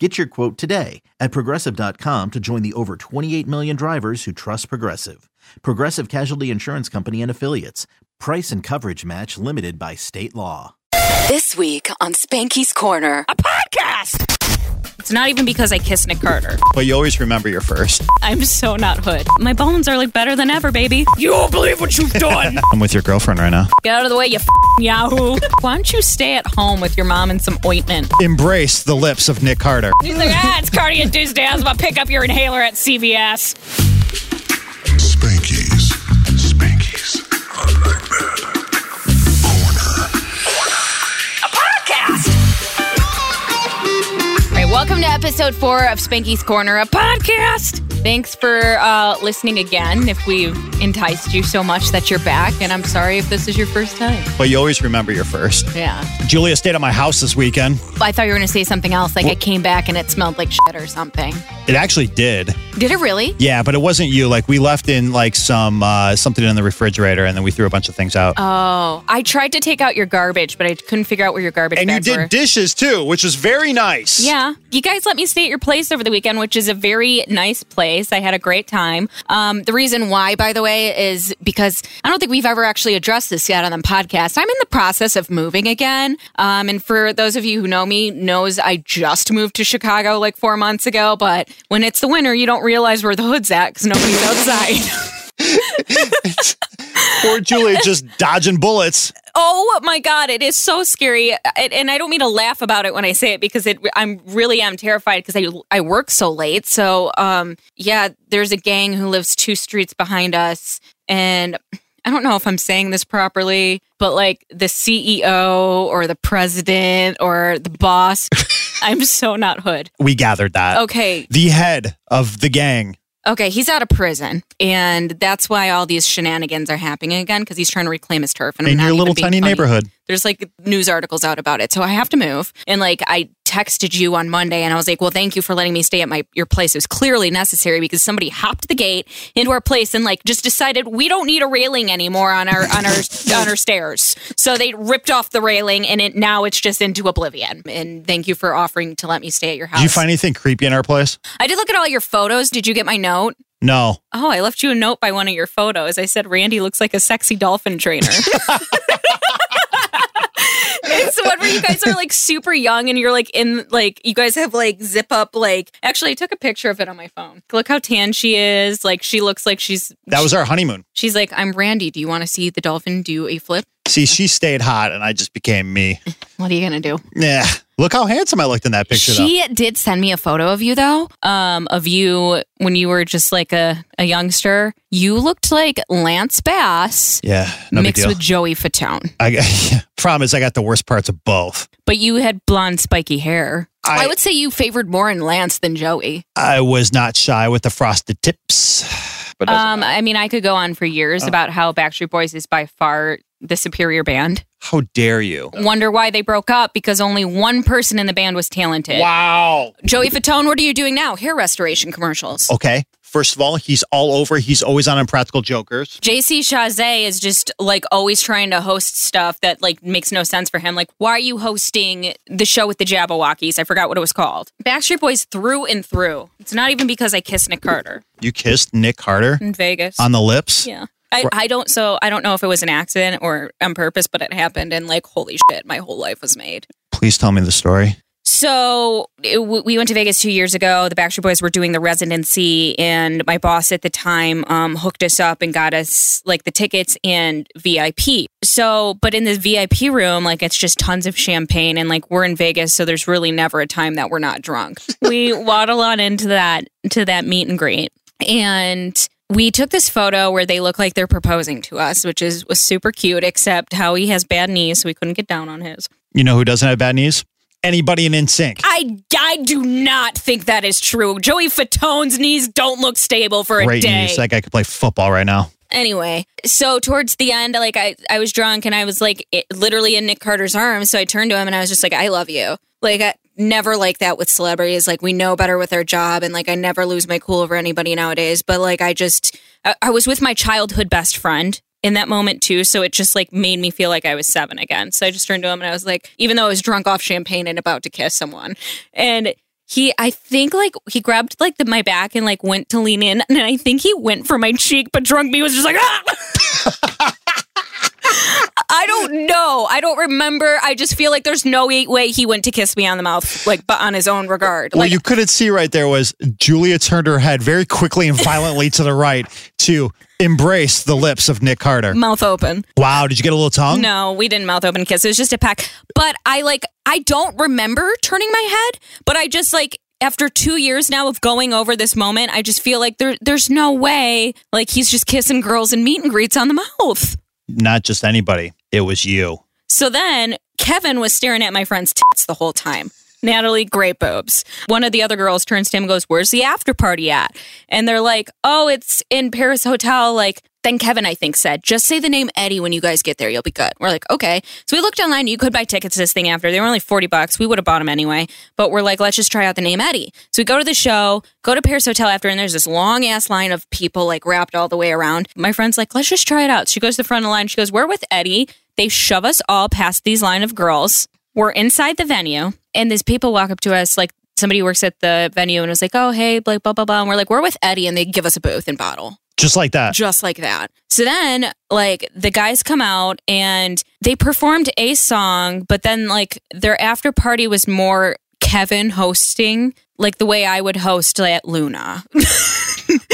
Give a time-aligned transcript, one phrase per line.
[0.00, 4.68] Get your quote today at progressive.com to join the over 28 million drivers who trust
[4.68, 5.30] Progressive.
[5.62, 7.86] Progressive Casualty Insurance Company and Affiliates.
[8.18, 10.74] Price and coverage match limited by state law.
[11.28, 13.24] This week on Spanky's Corner.
[13.28, 14.63] a podcast.
[15.04, 16.56] It's not even because I kissed Nick Carter.
[16.72, 18.00] But you always remember your first.
[18.22, 19.26] I'm so not hood.
[19.38, 21.04] My bones are like better than ever, baby.
[21.18, 22.58] You won't believe what you've done.
[22.72, 23.66] I'm with your girlfriend right now.
[23.82, 24.48] Get out of the way, you f-
[24.78, 25.36] yahoo.
[25.60, 28.10] Why don't you stay at home with your mom and some ointment?
[28.22, 29.92] Embrace the lips of Nick Carter.
[30.02, 31.38] He's like, ah, it's cardio-induced.
[31.38, 34.03] I was about to pick up your inhaler at CVS.
[44.86, 47.83] Welcome to episode four of Spanky's Corner, a podcast.
[48.04, 50.10] Thanks for uh, listening again.
[50.10, 53.56] If we've enticed you so much that you're back, and I'm sorry if this is
[53.56, 54.22] your first time.
[54.36, 55.74] But you always remember your first.
[55.74, 56.04] Yeah.
[56.26, 57.80] Julia stayed at my house this weekend.
[58.02, 60.10] I thought you were going to say something else, like I came back and it
[60.10, 61.32] smelled like shit or something.
[61.66, 62.54] It actually did.
[62.76, 63.34] Did it really?
[63.38, 64.28] Yeah, but it wasn't you.
[64.28, 67.64] Like we left in like some uh, something in the refrigerator, and then we threw
[67.64, 68.34] a bunch of things out.
[68.36, 71.52] Oh, I tried to take out your garbage, but I couldn't figure out where your
[71.52, 71.82] garbage was.
[71.82, 72.26] and you did were.
[72.26, 74.22] dishes too, which was very nice.
[74.22, 74.54] Yeah.
[74.72, 77.24] You guys let me stay at your place over the weekend, which is a very
[77.28, 77.93] nice place.
[78.12, 79.08] I had a great time.
[79.28, 82.94] Um, the reason why, by the way, is because I don't think we've ever actually
[82.94, 84.36] addressed this yet on the podcast.
[84.36, 86.16] I'm in the process of moving again.
[86.36, 90.18] Um, and for those of you who know me, knows I just moved to Chicago
[90.18, 91.16] like four months ago.
[91.16, 95.10] But when it's the winter, you don't realize where the hood's at because nobody's outside.
[97.22, 99.12] Poor Julia just dodging bullets.
[99.34, 102.86] Oh my god, it is so scary, and and I don't mean to laugh about
[102.86, 106.10] it when I say it because it, I'm really am terrified because I I work
[106.10, 106.66] so late.
[106.66, 111.58] So um yeah, there's a gang who lives two streets behind us, and
[112.04, 117.16] I don't know if I'm saying this properly, but like the CEO or the president
[117.20, 118.28] or the boss,
[118.82, 119.90] I'm so not hood.
[119.98, 120.82] We gathered that.
[120.82, 122.98] Okay, The head of the gang.
[123.26, 127.56] Okay, he's out of prison, and that's why all these shenanigans are happening again because
[127.56, 128.56] he's trying to reclaim his turf.
[128.58, 129.50] And I'm In not your little tiny funny.
[129.52, 129.88] neighborhood.
[130.06, 132.52] There's like news articles out about it, so I have to move.
[132.66, 135.54] And like I texted you on Monday, and I was like, "Well, thank you for
[135.54, 136.74] letting me stay at my your place.
[136.74, 139.06] It was clearly necessary because somebody hopped the gate
[139.36, 142.62] into our place and like just decided we don't need a railing anymore on our
[142.62, 142.96] on our
[143.34, 144.16] on our stairs.
[144.36, 147.62] So they ripped off the railing, and it now it's just into oblivion.
[147.66, 149.80] And thank you for offering to let me stay at your house.
[149.80, 151.18] Did you find anything creepy in our place?
[151.38, 152.50] I did look at all your photos.
[152.50, 153.36] Did you get my note?
[153.62, 153.96] No.
[154.12, 155.96] Oh, I left you a note by one of your photos.
[155.96, 158.10] I said Randy looks like a sexy dolphin trainer.
[161.08, 164.00] it's the one where you guys are like super young and you're like in like
[164.04, 166.96] you guys have like zip up like actually I took a picture of it on
[166.96, 167.42] my phone.
[167.52, 168.84] Look how tan she is.
[168.84, 170.84] Like she looks like she's That was our honeymoon.
[170.94, 171.90] she's like, I'm Randy.
[171.90, 173.64] Do you want to see the dolphin do a flip?
[173.86, 176.00] See, she stayed hot and I just became me.
[176.36, 176.98] What are you gonna do?
[177.14, 177.46] Yeah.
[177.76, 179.26] Look how handsome I looked in that picture though.
[179.26, 183.04] She did send me a photo of you though, um, of you when you were
[183.04, 184.72] just like a, a youngster.
[184.90, 187.50] You looked like Lance Bass Yeah.
[187.72, 188.08] No big mixed deal.
[188.10, 189.12] with Joey Fatone.
[189.18, 191.68] I got, problem is I got the worst parts of both.
[191.86, 193.68] But you had blonde, spiky hair.
[193.84, 196.24] I, I- would say you favored more in Lance than Joey.
[196.36, 198.84] I was not shy with the frosted tips.
[199.36, 199.82] But Um.
[199.82, 201.26] I mean, I could go on for years Oh.
[201.26, 204.44] about how Backstreet Boys is by far the superior band.
[204.60, 205.50] how dare you?
[205.54, 208.98] Wonder why they broke up because only one person in the band was talented.
[208.98, 209.74] Wow.
[209.84, 211.16] Joey Fatone, what are you doing now?
[211.16, 212.50] Hair restoration commercials.
[212.50, 212.84] Okay.
[213.02, 214.38] First of all, he's all over.
[214.38, 216.00] He's always on Impractical Jokers.
[216.00, 220.50] JC Chasez is just like always trying to host stuff that like makes no sense
[220.50, 220.74] for him.
[220.74, 223.60] Like, why are you hosting the show with the Jabbawockeez?
[223.60, 224.50] I forgot what it was called.
[224.64, 226.28] Backstreet Boys through and through.
[226.40, 230.00] It's not even because I kissed Nick Carter You kissed Nick Carter in Vegas.
[230.00, 230.66] on the lips.
[230.66, 230.86] yeah.
[231.14, 234.06] I, I don't so I don't know if it was an accident or on purpose,
[234.06, 236.66] but it happened and like holy shit, my whole life was made.
[236.92, 237.96] Please tell me the story.
[238.26, 240.88] So it, we went to Vegas two years ago.
[240.88, 245.02] The Backstreet Boys were doing the residency, and my boss at the time um, hooked
[245.02, 248.26] us up and got us like the tickets and VIP.
[248.42, 252.24] So, but in the VIP room, like it's just tons of champagne, and like we're
[252.24, 254.80] in Vegas, so there's really never a time that we're not drunk.
[255.02, 257.92] we waddle on into that to that meet and greet,
[258.26, 262.46] and we took this photo where they look like they're proposing to us, which is
[262.46, 263.24] was super cute.
[263.24, 265.88] Except Howie has bad knees, so we couldn't get down on his.
[266.12, 267.24] You know who doesn't have bad knees?
[267.62, 268.60] Anybody in NSYNC.
[268.62, 271.18] I, I do not think that is true.
[271.18, 274.02] Joey Fatone's knees don't look stable for a Great day.
[274.02, 274.16] knees.
[274.18, 275.50] That guy could play football right now.
[275.70, 279.46] Anyway, so towards the end, like I, I was drunk and I was like it,
[279.50, 280.90] literally in Nick Carter's arms.
[280.90, 282.56] So I turned to him and I was just like, I love you.
[282.82, 284.86] Like I never like that with celebrities.
[284.86, 287.54] Like we know better with our job and like I never lose my cool over
[287.54, 288.42] anybody nowadays.
[288.42, 292.42] But like I just, I, I was with my childhood best friend in that moment
[292.42, 292.64] too.
[292.64, 294.90] So it just like made me feel like I was seven again.
[294.92, 296.86] So I just turned to him and I was like, even though I was drunk
[296.86, 298.54] off champagne and about to kiss someone.
[298.92, 299.34] And
[299.66, 303.02] he, I think like he grabbed like the, my back and like went to lean
[303.02, 303.22] in.
[303.28, 307.16] And I think he went for my cheek, but drunk me was just like, ah!
[308.70, 309.66] I don't know.
[309.70, 310.58] I don't remember.
[310.62, 313.46] I just feel like there's no way he went to kiss me on the mouth,
[313.46, 314.74] like, but on his own regard.
[314.74, 318.20] What Like, you couldn't see right there was Julia turned her head very quickly and
[318.20, 319.26] violently to the right
[319.58, 319.90] to
[320.20, 321.94] embrace the lips of Nick Carter.
[321.94, 322.64] mouth open.
[322.76, 323.80] Wow, did you get a little tongue?
[323.80, 325.04] No, we didn't mouth open kiss.
[325.04, 325.70] It was just a peck.
[325.94, 330.56] But I like, I don't remember turning my head, but I just like, after two
[330.56, 334.34] years now of going over this moment, I just feel like there, there's no way
[334.52, 337.16] like he's just kissing girls and meet and greets on the mouth.
[337.48, 338.52] Not just anybody.
[338.72, 339.38] It was you.
[339.68, 342.90] So then Kevin was staring at my friend's tits the whole time.
[343.22, 344.44] Natalie, great boobs.
[344.66, 347.36] One of the other girls turns to him and goes, Where's the after party at?
[347.68, 350.14] And they're like, Oh, it's in Paris Hotel.
[350.14, 353.18] Like, then Kevin, I think, said, Just say the name Eddie when you guys get
[353.18, 353.30] there.
[353.30, 353.72] You'll be good.
[353.78, 354.42] We're like, Okay.
[354.66, 355.28] So we looked online.
[355.28, 356.50] You could buy tickets to this thing after.
[356.50, 357.38] They were only 40 bucks.
[357.38, 358.26] We would have bought them anyway.
[358.56, 360.12] But we're like, Let's just try out the name Eddie.
[360.32, 363.04] So we go to the show, go to Paris Hotel after, and there's this long
[363.04, 365.28] ass line of people like wrapped all the way around.
[365.36, 366.68] My friend's like, Let's just try it out.
[366.68, 367.46] She goes to the front of the line.
[367.46, 368.48] She goes, We're with Eddie.
[368.76, 371.06] They shove us all past these line of girls.
[371.34, 374.98] We're inside the venue, and these people walk up to us like somebody works at
[375.00, 377.42] the venue and was like, "Oh, hey, like blah blah blah." And we're like, "We're
[377.42, 379.94] with Eddie," and they give us a booth and bottle Just like that.
[379.94, 380.70] just like that.
[380.88, 386.40] So then, like, the guys come out and they performed a song, but then, like,
[386.52, 392.04] their after party was more Kevin hosting, like the way I would host at Luna.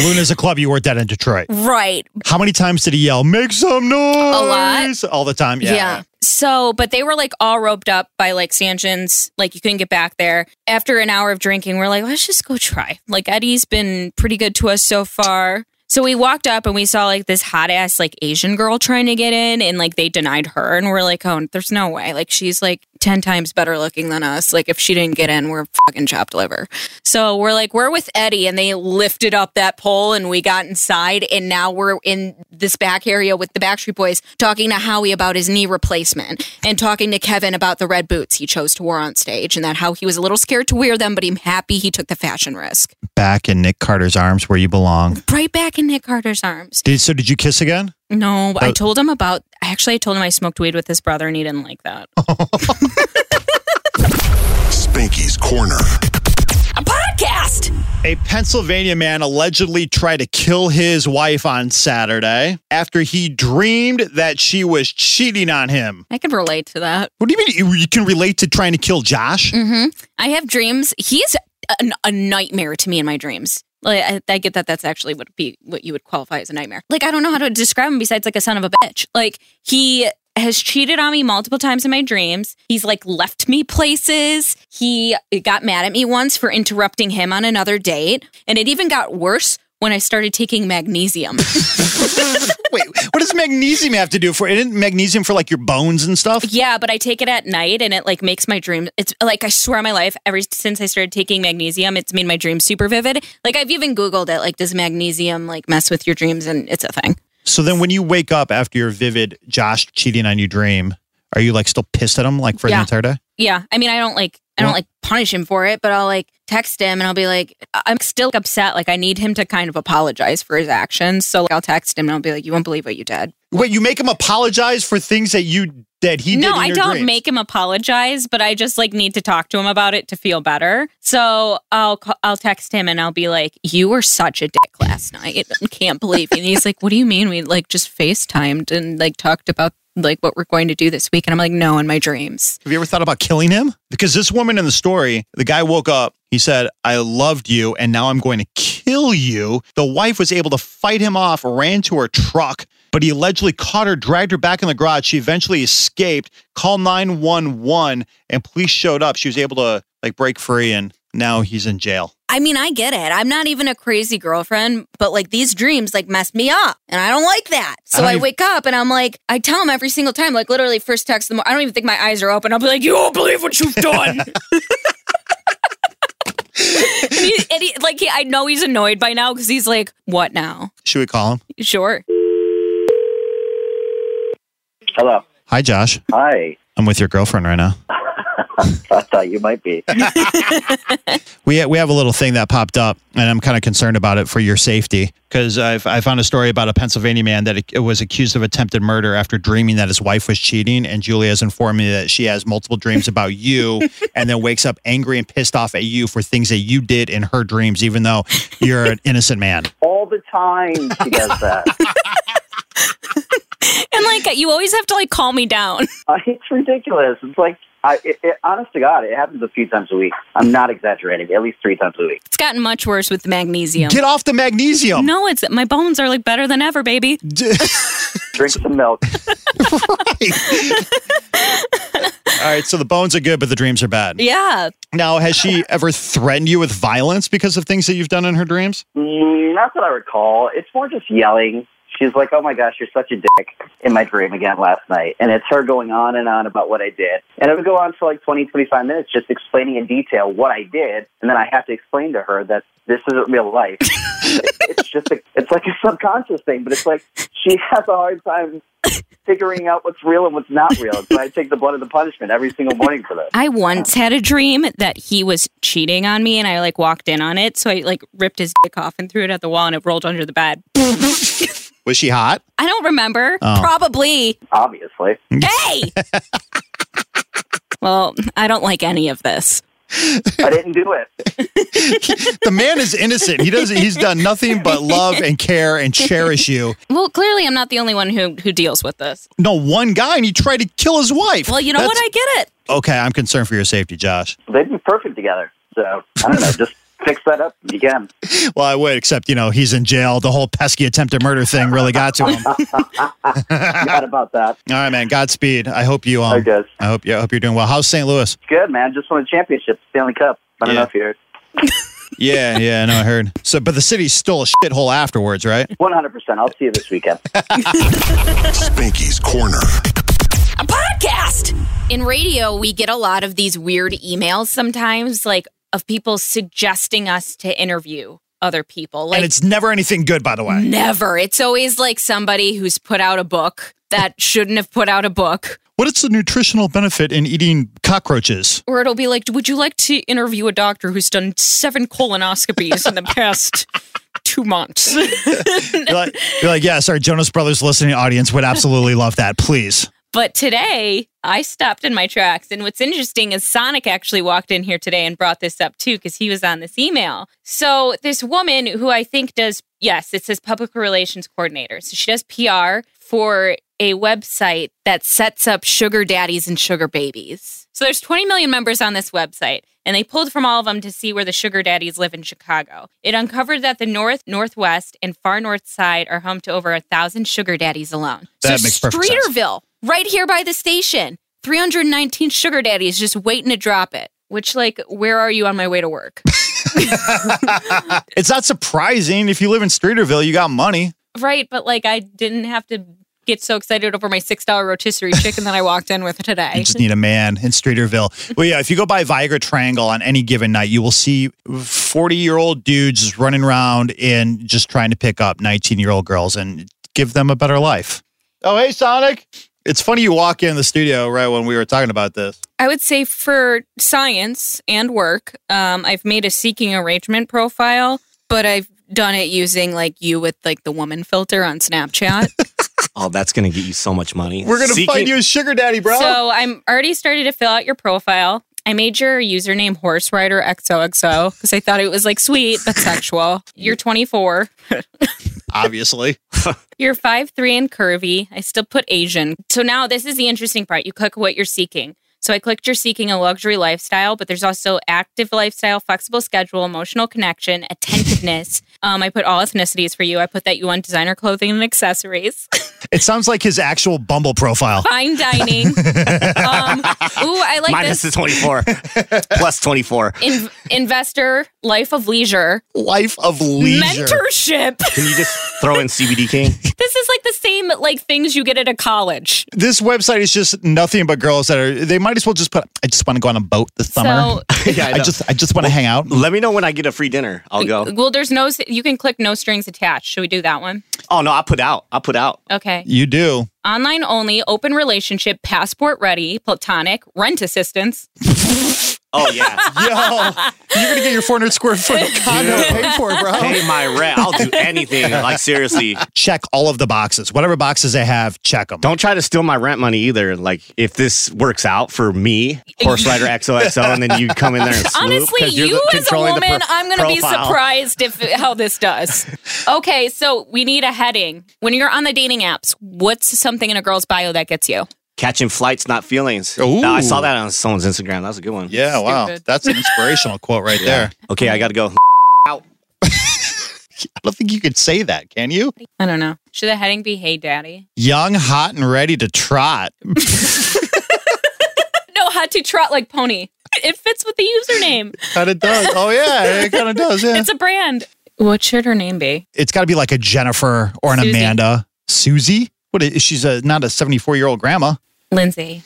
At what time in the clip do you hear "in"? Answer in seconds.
0.98-1.06, 19.32-19.60, 25.30-25.48, 32.04-32.36, 43.48-43.60, 45.80-45.88, 72.98-73.06, 81.84-81.90, 141.78-141.86, 144.58-144.64, 154.62-154.68, 161.66-161.80, 207.10-207.24, 238.24-238.34, 243.82-243.92, 249.76-249.86, 267.08-267.20, 299.72-299.84, 321.88-322.02, 337.10-337.26, 342.86-342.94, 351.84-351.94, 354.50-354.64, 372.12-372.22, 389.62-389.68, 395.90-396.04, 397.38-397.50, 410.42-410.56, 460.22-460.50, 465.78-465.86, 504.54-504.64, 513.70-513.76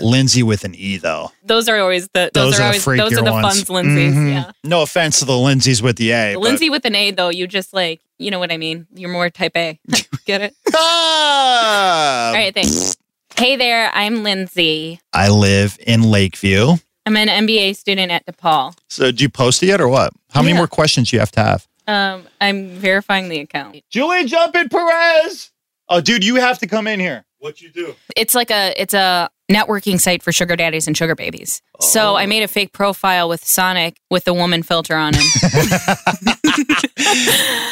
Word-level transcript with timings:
Lindsay 0.00 0.42
with 0.42 0.64
an 0.64 0.74
E 0.74 0.96
though. 0.96 1.30
Those 1.44 1.68
are 1.68 1.78
always 1.78 2.08
the 2.08 2.30
those, 2.34 2.52
Those 2.52 2.60
are 2.60 2.62
are 2.62 2.66
always 2.66 2.84
those 2.84 3.12
are 3.18 3.24
the 3.24 3.30
ones. 3.32 3.46
fun's 3.46 3.68
Lindsays. 3.70 4.14
Mhm. 4.14 4.32
Yeah. 4.32 4.50
No 4.64 4.82
offense 4.82 5.18
to 5.20 5.24
the 5.24 5.32
Lindsays 5.34 5.80
with 5.82 5.96
the 5.96 6.10
A. 6.12 6.34
but- 6.34 6.40
Lindsay 6.42 6.70
with 6.70 6.84
an 6.84 6.94
A 6.96 7.10
though, 7.12 7.28
you 7.28 7.46
just 7.46 7.72
like 7.72 8.00
you 8.18 8.30
know 8.30 8.38
what 8.38 8.50
I 8.50 8.56
mean. 8.56 8.86
You're 8.94 9.10
more 9.10 9.30
type 9.30 9.56
A. 9.56 9.78
Get 10.24 10.40
it? 10.40 10.54
Ah! 10.74 12.28
All 12.28 12.34
right, 12.34 12.54
thanks. 12.54 12.96
Hey 13.36 13.56
there, 13.56 13.90
I'm 13.94 14.22
Lindsay. 14.22 15.00
I 15.12 15.28
live 15.28 15.78
in 15.86 16.02
Lakeview. 16.02 16.76
I'm 17.06 17.16
an 17.16 17.28
MBA 17.28 17.74
student 17.76 18.12
at 18.12 18.24
DePaul. 18.26 18.76
So 18.88 19.10
do 19.12 19.22
you 19.24 19.28
post 19.28 19.62
it 19.62 19.66
yet 19.66 19.80
or 19.80 19.88
what? 19.88 20.12
How 20.30 20.42
many 20.42 20.56
more 20.56 20.68
questions 20.68 21.10
do 21.10 21.16
you 21.16 21.20
have 21.20 21.32
to 21.32 21.40
have? 21.42 21.66
Um, 21.88 22.26
I'm 22.40 22.68
verifying 22.70 23.28
the 23.28 23.40
account. 23.40 23.76
Julie 23.90 24.24
Jumpin 24.26 24.70
Perez. 24.70 25.50
Oh, 25.88 26.00
dude, 26.00 26.24
you 26.24 26.36
have 26.36 26.58
to 26.60 26.66
come 26.68 26.86
in 26.86 27.00
here. 27.00 27.24
What 27.42 27.60
you 27.60 27.70
do? 27.70 27.96
It's 28.16 28.36
like 28.36 28.52
a 28.52 28.72
it's 28.80 28.94
a 28.94 29.28
networking 29.50 30.00
site 30.00 30.22
for 30.22 30.30
sugar 30.30 30.54
daddies 30.54 30.86
and 30.86 30.96
sugar 30.96 31.16
babies. 31.16 31.60
So 31.80 32.12
oh. 32.12 32.14
I 32.14 32.26
made 32.26 32.44
a 32.44 32.48
fake 32.48 32.72
profile 32.72 33.28
with 33.28 33.44
Sonic 33.44 33.96
with 34.12 34.22
the 34.22 34.32
woman 34.32 34.62
filter 34.62 34.94
on 34.94 35.12
him. 35.14 35.24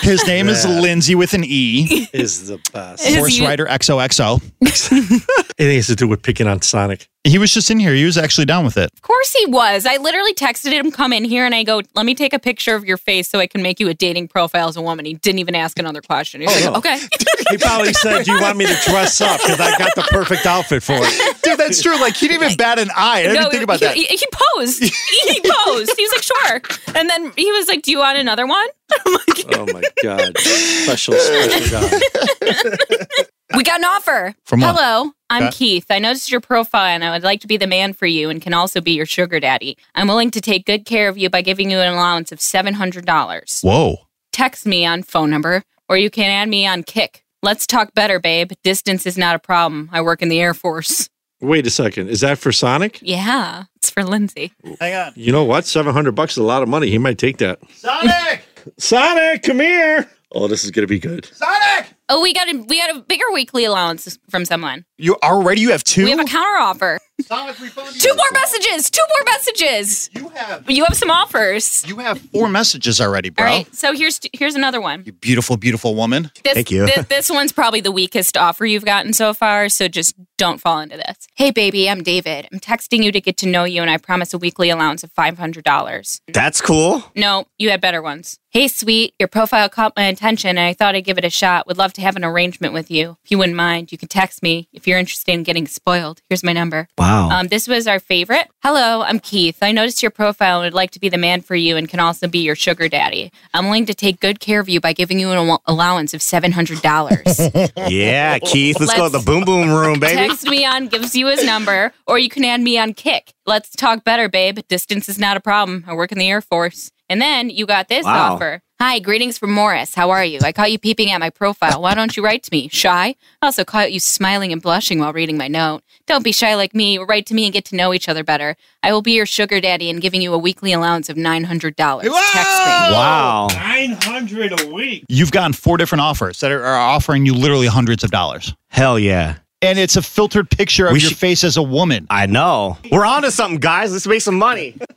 His 0.03 0.27
name 0.27 0.49
is 0.49 0.65
Yeah. 0.65 0.81
Lindsay 0.81 1.15
with 1.15 1.35
an 1.35 1.45
E. 1.45 2.09
is 2.13 2.49
the 2.49 2.59
best. 2.73 3.07
Horse 3.15 3.37
u- 3.39 3.45
Rider 3.47 3.67
XOXO. 3.67 4.43
It 5.61 5.77
has 5.77 5.89
to 5.89 5.95
do 5.95 6.09
with 6.09 6.23
picking 6.23 6.47
on 6.49 6.63
Sonic. 6.63 7.07
He 7.25 7.37
was 7.37 7.53
just 7.53 7.71
in 7.71 7.79
here. 7.79 7.93
He 7.95 8.07
was 8.07 8.17
actually 8.17 8.47
down 8.47 8.65
with 8.65 8.79
it. 8.79 8.91
Of 8.95 9.03
course 9.03 9.35
he 9.35 9.45
was. 9.45 9.85
I 9.85 9.99
literally 9.99 10.33
texted 10.33 10.73
him, 10.73 10.91
come 10.91 11.13
in 11.13 11.23
here, 11.23 11.45
and 11.45 11.55
I 11.55 11.65
go, 11.65 11.83
let 11.95 12.07
me 12.07 12.15
take 12.15 12.33
a 12.33 12.39
picture 12.39 12.75
of 12.75 12.87
your 12.87 12.97
face 12.97 13.29
so 13.29 13.39
I 13.39 13.47
can 13.47 13.63
make 13.63 13.79
you 13.79 13.89
a 13.89 13.95
dating 13.95 14.29
profile 14.29 14.69
as 14.69 14.77
a 14.77 14.81
woman. 14.81 15.05
He 15.05 15.15
didn't 15.15 15.39
even 15.39 15.55
ask 15.55 15.79
another 15.79 16.01
question. 16.01 16.41
He's 16.41 16.51
oh, 16.51 16.55
like, 16.55 16.73
no. 16.73 16.79
okay. 16.79 16.99
He 17.51 17.57
probably 17.57 17.93
said, 17.95 18.25
"Do 18.25 18.33
you 18.33 18.41
want 18.41 18.59
me 18.59 18.67
to 18.67 18.77
dress 18.89 19.21
up? 19.21 19.41
Because 19.41 19.59
I 19.59 19.77
got 19.77 19.93
the 19.97 20.03
perfect 20.03 20.47
outfit 20.47 20.85
for 20.85 20.95
it." 20.97 21.37
Dude, 21.43 21.59
that's 21.59 21.83
true. 21.83 21.99
Like 22.01 22.15
he 22.15 22.29
didn't 22.29 22.45
even 22.45 22.57
bat 22.57 22.79
an 22.79 22.91
eye. 22.95 23.21
I 23.21 23.23
didn't 23.23 23.43
No, 23.43 23.51
think 23.51 23.65
about 23.65 23.81
he, 23.81 23.87
that. 23.87 23.97
He, 23.97 24.05
he 24.05 24.27
posed. 24.55 24.81
he 24.85 25.41
posed. 25.41 25.93
He 25.97 26.05
was 26.05 26.13
like, 26.13 26.23
sure. 26.23 26.95
And 26.95 27.11
then 27.11 27.33
he 27.37 27.51
was 27.51 27.67
like, 27.67 27.83
do 27.83 27.91
you 27.91 27.99
want 27.99 28.19
another 28.19 28.47
one? 28.47 28.69
I'm 29.07 29.13
like, 29.15 29.57
Oh 29.57 29.67
my 29.73 29.83
god! 30.01 30.39
Special, 30.39 31.15
special 31.15 31.81
guy. 31.81 33.25
We 33.57 33.63
got 33.65 33.79
an 33.81 33.85
offer. 33.85 34.35
From 34.45 34.61
what? 34.61 34.77
Hello, 34.77 35.13
I'm 35.29 35.45
Okay. 35.45 35.53
Keith. 35.57 35.87
I 35.91 35.99
noticed 35.99 36.31
your 36.31 36.41
profile 36.41 36.87
and 36.87 37.05
I 37.05 37.11
would 37.11 37.23
like 37.25 37.41
to 37.41 37.47
be 37.47 37.57
the 37.57 37.67
man 37.67 37.93
for 37.93 38.07
you 38.07 38.31
and 38.31 38.41
can 38.41 38.55
also 38.55 38.81
be 38.81 38.93
your 38.93 39.07
sugar 39.07 39.41
daddy. 39.41 39.77
I'm 39.95 40.07
willing 40.09 40.31
to 40.33 40.41
take 40.41 40.67
good 40.67 40.85
care 40.85 41.09
of 41.09 41.19
you 41.19 41.29
by 41.31 41.43
giving 41.43 41.71
you 41.71 41.79
an 41.79 41.93
allowance 41.93 42.31
of 42.33 42.39
$700. 42.39 43.63
Whoa. 43.65 43.97
Text 44.33 44.67
me 44.67 44.87
on 44.87 45.03
phone 45.03 45.31
number 45.31 45.63
or 45.89 45.97
you 45.97 46.11
can 46.11 46.31
add 46.31 46.49
me 46.49 46.67
on 46.67 46.83
Kik. 46.85 47.25
Let's 47.43 47.67
talk 47.67 47.95
better, 47.95 48.21
babe. 48.21 48.53
Distance 48.63 49.07
is 49.07 49.17
not 49.19 49.35
a 49.35 49.39
problem. 49.39 49.89
I 49.93 50.01
work 50.03 50.23
in 50.23 50.29
the 50.29 50.41
Air 50.41 50.55
Force. 50.55 51.09
Wait 51.41 51.67
a 51.67 51.71
second. 51.71 52.09
Is 52.11 52.21
that 52.21 52.39
for 52.39 52.53
Sonic? 52.53 52.99
Yeah, 53.01 53.65
it's 53.77 53.89
for 53.89 54.05
Lindsay. 54.05 54.53
Hang 54.79 54.95
on. 54.95 55.13
You 55.17 55.33
know 55.33 55.43
what? 55.43 55.65
Seven 55.65 55.95
hundred 55.95 56.13
bucks 56.13 56.33
is 56.33 56.37
a 56.37 56.43
lot 56.43 56.63
of 56.63 56.69
money. 56.69 56.91
He 56.91 56.99
might 56.99 57.17
take 57.17 57.39
that. 57.39 57.59
Sonic! 57.77 58.43
Sonic, 58.77 59.43
come 59.43 59.61
here. 59.61 60.07
Oh, 60.33 60.49
this 60.49 60.65
is 60.65 60.71
gonna 60.71 60.87
be 60.87 60.99
good. 60.99 61.25
Sonic! 61.33 61.87
Oh, 62.13 62.21
we 62.21 62.35
got 62.35 62.53
a 62.53 62.59
we 62.59 62.77
got 62.77 62.97
a 62.97 63.01
bigger 63.01 63.25
weekly 63.33 63.65
allowance 63.65 64.19
from 64.29 64.45
someone. 64.45 64.85
You 64.99 65.17
already 65.23 65.61
you 65.61 65.71
have 65.71 65.85
two? 65.85 66.05
We 66.05 66.11
have 66.11 66.19
a 66.19 66.25
counter 66.25 66.59
offer. 66.59 66.99
Sonic, 67.21 67.61
we. 67.61 67.69
Two 67.69 68.15
more 68.17 68.31
messages. 68.33 68.91
Two 68.91 69.03
more 69.09 69.25
messages. 69.27 70.11
You 70.15 70.29
have 70.31 70.69
You 70.69 70.85
have 70.85 70.97
some 70.97 71.11
offers. 71.11 71.87
you 71.87 71.99
have 71.99 72.19
four 72.19 72.49
messages 72.49 73.01
already, 73.01 73.29
bro. 73.31 73.47
All 73.47 73.53
right. 73.53 73.75
So 73.75 73.95
here's 73.95 74.19
here's 74.33 74.57
another 74.57 74.81
one. 74.81 75.05
You 75.07 75.13
beautiful, 75.13 75.57
beautiful 75.57 75.95
woman. 75.95 76.33
This, 76.43 76.55
Thank 76.55 76.73
you. 76.73 76.87
This, 76.87 77.07
this 77.07 77.31
one's 77.31 77.53
probably 77.53 77.81
the 77.81 77.93
weakest 77.93 78.37
offer 78.37 78.67
you've 78.67 78.85
gotten 78.85 79.13
so 79.13 79.33
far, 79.33 79.69
so 79.69 79.87
just 79.87 80.17
don't 80.37 80.61
fall 80.61 80.81
into 80.81 80.97
this. 80.97 81.29
Hey, 81.37 81.51
baby, 81.53 81.89
I'm 81.89 82.03
David. 82.03 82.49
I'm 82.51 82.59
texting 82.59 83.05
you 83.05 83.13
to 83.13 83.21
get 83.21 83.37
to 83.39 83.47
know 83.47 83.65
you, 83.65 83.83
and 83.83 83.91
I 83.91 83.99
promise 83.99 84.33
a 84.35 84.39
weekly 84.39 84.71
allowance 84.71 85.05
of 85.05 85.13
$500. 85.13 86.21
That's 86.29 86.61
cool. 86.63 87.05
No, 87.15 87.45
you 87.59 87.71
had 87.71 87.81
better 87.81 88.01
ones. 88.03 88.39
Hey, 88.49 88.67
sweet, 88.67 89.15
your 89.19 89.29
profile 89.29 89.69
caught 89.69 89.93
my 89.97 90.05
attention, 90.05 90.51
and 90.51 90.61
I 90.61 90.73
thought 90.73 90.95
I'd 90.95 91.05
give 91.05 91.19
it 91.19 91.25
a 91.25 91.31
shot. 91.31 91.67
Would 91.67 91.77
love 91.79 91.93
to 91.93 92.00
have 92.01 92.17
an 92.17 92.25
arrangement 92.25 92.73
with 92.75 92.91
you. 92.91 93.17
If 93.25 93.31
you 93.31 93.39
wouldn't 93.39 93.57
mind, 93.57 93.93
you 93.93 93.99
can 93.99 94.09
text 94.09 94.43
me 94.43 94.69
if 94.73 94.87
you're 94.87 94.99
interested 94.99 95.33
in 95.33 95.43
getting 95.43 95.67
spoiled. 95.67 96.23
Here's 96.29 96.43
my 96.45 96.53
number. 96.53 96.89
Wow. 96.99 97.29
Um, 97.31 97.49
this 97.49 97.67
was 97.69 97.87
our 97.87 98.01
favorite. 98.01 98.49
Hello, 98.63 99.03
I'm 99.03 99.21
Keith. 99.21 99.59
I 99.63 99.73
noticed 99.73 100.03
your 100.03 100.11
profile 100.11 100.61
and 100.61 100.67
would 100.67 100.75
like 100.75 100.91
to 100.93 101.01
be 101.01 101.09
the 101.09 101.19
man 101.19 101.41
for 101.41 101.55
you 101.55 101.77
and 101.77 101.89
can 101.89 102.01
also 102.01 102.29
be 102.29 102.41
your 102.41 102.55
sugar 102.57 102.89
daddy. 102.89 103.33
I'm 103.55 103.67
willing 103.67 103.87
to 103.87 103.95
take 103.95 104.21
good 104.21 104.41
care 104.41 104.61
of 104.61 104.69
you 104.69 104.81
by 104.81 104.93
giving 104.93 105.19
you 105.21 105.31
an 105.31 105.37
al- 105.49 105.63
allowance 105.67 106.15
of 106.15 106.21
$700. 106.21 107.73
yeah, 107.91 108.39
Keith. 108.39 108.79
Let's, 108.81 108.95
go 108.95 109.05
to 109.05 109.19
the 109.19 109.25
boom 109.25 109.45
boom 109.45 109.71
room, 109.71 109.99
baby. 110.01 110.29
Text 110.29 110.45
me 110.47 110.65
on, 110.65 110.89
gives 110.89 111.15
you 111.15 111.27
his 111.29 111.45
number, 111.45 111.93
or 112.07 112.19
you 112.19 112.29
can 112.29 112.45
add 112.45 112.61
me 112.61 112.79
on 112.79 112.95
Kik. 112.95 113.35
Let's 113.47 113.71
talk 113.71 114.05
better, 114.05 114.29
babe. 114.29 114.59
Distance 114.69 115.09
is 115.09 115.19
not 115.19 115.37
a 115.37 115.41
problem. 115.41 115.85
I 115.87 115.95
work 115.95 116.13
in 116.13 116.19
the 116.19 116.29
Air 116.29 116.41
Force. 116.41 116.91
And 117.09 117.21
then 117.21 117.51
you 117.51 117.67
got 117.67 117.89
this 117.89 118.05
Wow. 118.05 118.35
offer. 118.35 118.63
Hi, 118.81 118.99
greetings 118.99 119.37
from 119.37 119.53
Morris. 119.53 119.95
How 119.95 120.09
are 120.09 120.25
you? 120.25 120.39
I 120.43 120.53
caught 120.53 120.73
you 120.73 120.79
peeping 120.79 121.11
at 121.11 121.21
my 121.21 121.29
profile. 121.29 121.83
Why 121.83 121.95
don't 121.95 122.17
you 122.17 122.25
write 122.25 122.43
to 122.45 122.49
me? 122.51 122.69
Shy? 122.69 123.15
I 123.43 123.47
also 123.47 123.63
caught 123.63 123.93
you 123.93 124.01
smiling 124.01 124.53
and 124.55 124.63
blushing 124.63 124.99
while 125.01 125.13
reading 125.13 125.37
my 125.37 125.49
note. 125.49 125.83
Don't 126.07 126.25
be 126.25 126.33
shy 126.33 126.55
like 126.55 126.75
me. 126.75 126.97
Write 126.97 127.27
to 127.27 127.35
me 127.35 127.45
and 127.45 127.53
get 127.53 127.67
to 127.67 127.77
know 127.77 127.93
each 127.93 128.09
other 128.09 128.25
better. 128.25 128.57
I 128.83 128.93
will 128.93 129.03
be 129.03 129.13
your 129.13 129.27
sugar 129.27 129.61
daddy 129.61 129.91
and 129.91 130.01
giving 130.01 130.23
you 130.23 130.33
a 130.33 130.39
weekly 130.39 130.73
allowance 130.73 131.11
of 131.11 131.19
$900. 131.19 131.77
Text 131.77 132.05
me. 132.07 132.11
Wow. 132.11 133.49
Nine 133.53 133.99
hundred 134.01 134.59
a 134.59 134.73
week. 134.73 135.05
You've 135.11 135.31
gotten 135.31 135.53
four 135.53 135.77
different 135.77 136.01
offers 136.01 136.41
that 136.41 136.51
are, 136.51 136.65
are 136.65 136.79
offering 136.79 137.27
you 137.27 137.35
literally 137.35 137.67
hundreds 137.67 138.03
of 138.03 138.11
dollars. 138.11 138.55
Hell 138.69 138.99
yeah. 138.99 139.37
And 139.61 139.79
it's 139.79 139.97
a 139.97 140.03
filtered 140.03 140.49
picture 140.51 140.87
of 140.87 140.95
We 140.95 141.01
your 141.01 141.11
should- 141.11 141.19
face 141.19 141.45
as 141.45 141.59
a 141.59 141.63
woman. 141.63 142.07
I 142.09 142.25
know. 142.25 142.79
We're 142.91 143.05
on 143.05 143.23
to 143.23 143.31
something, 143.31 143.61
guys. 143.61 143.93
Let's 143.93 144.07
make 144.07 144.23
some 144.23 144.37
money. 144.37 144.79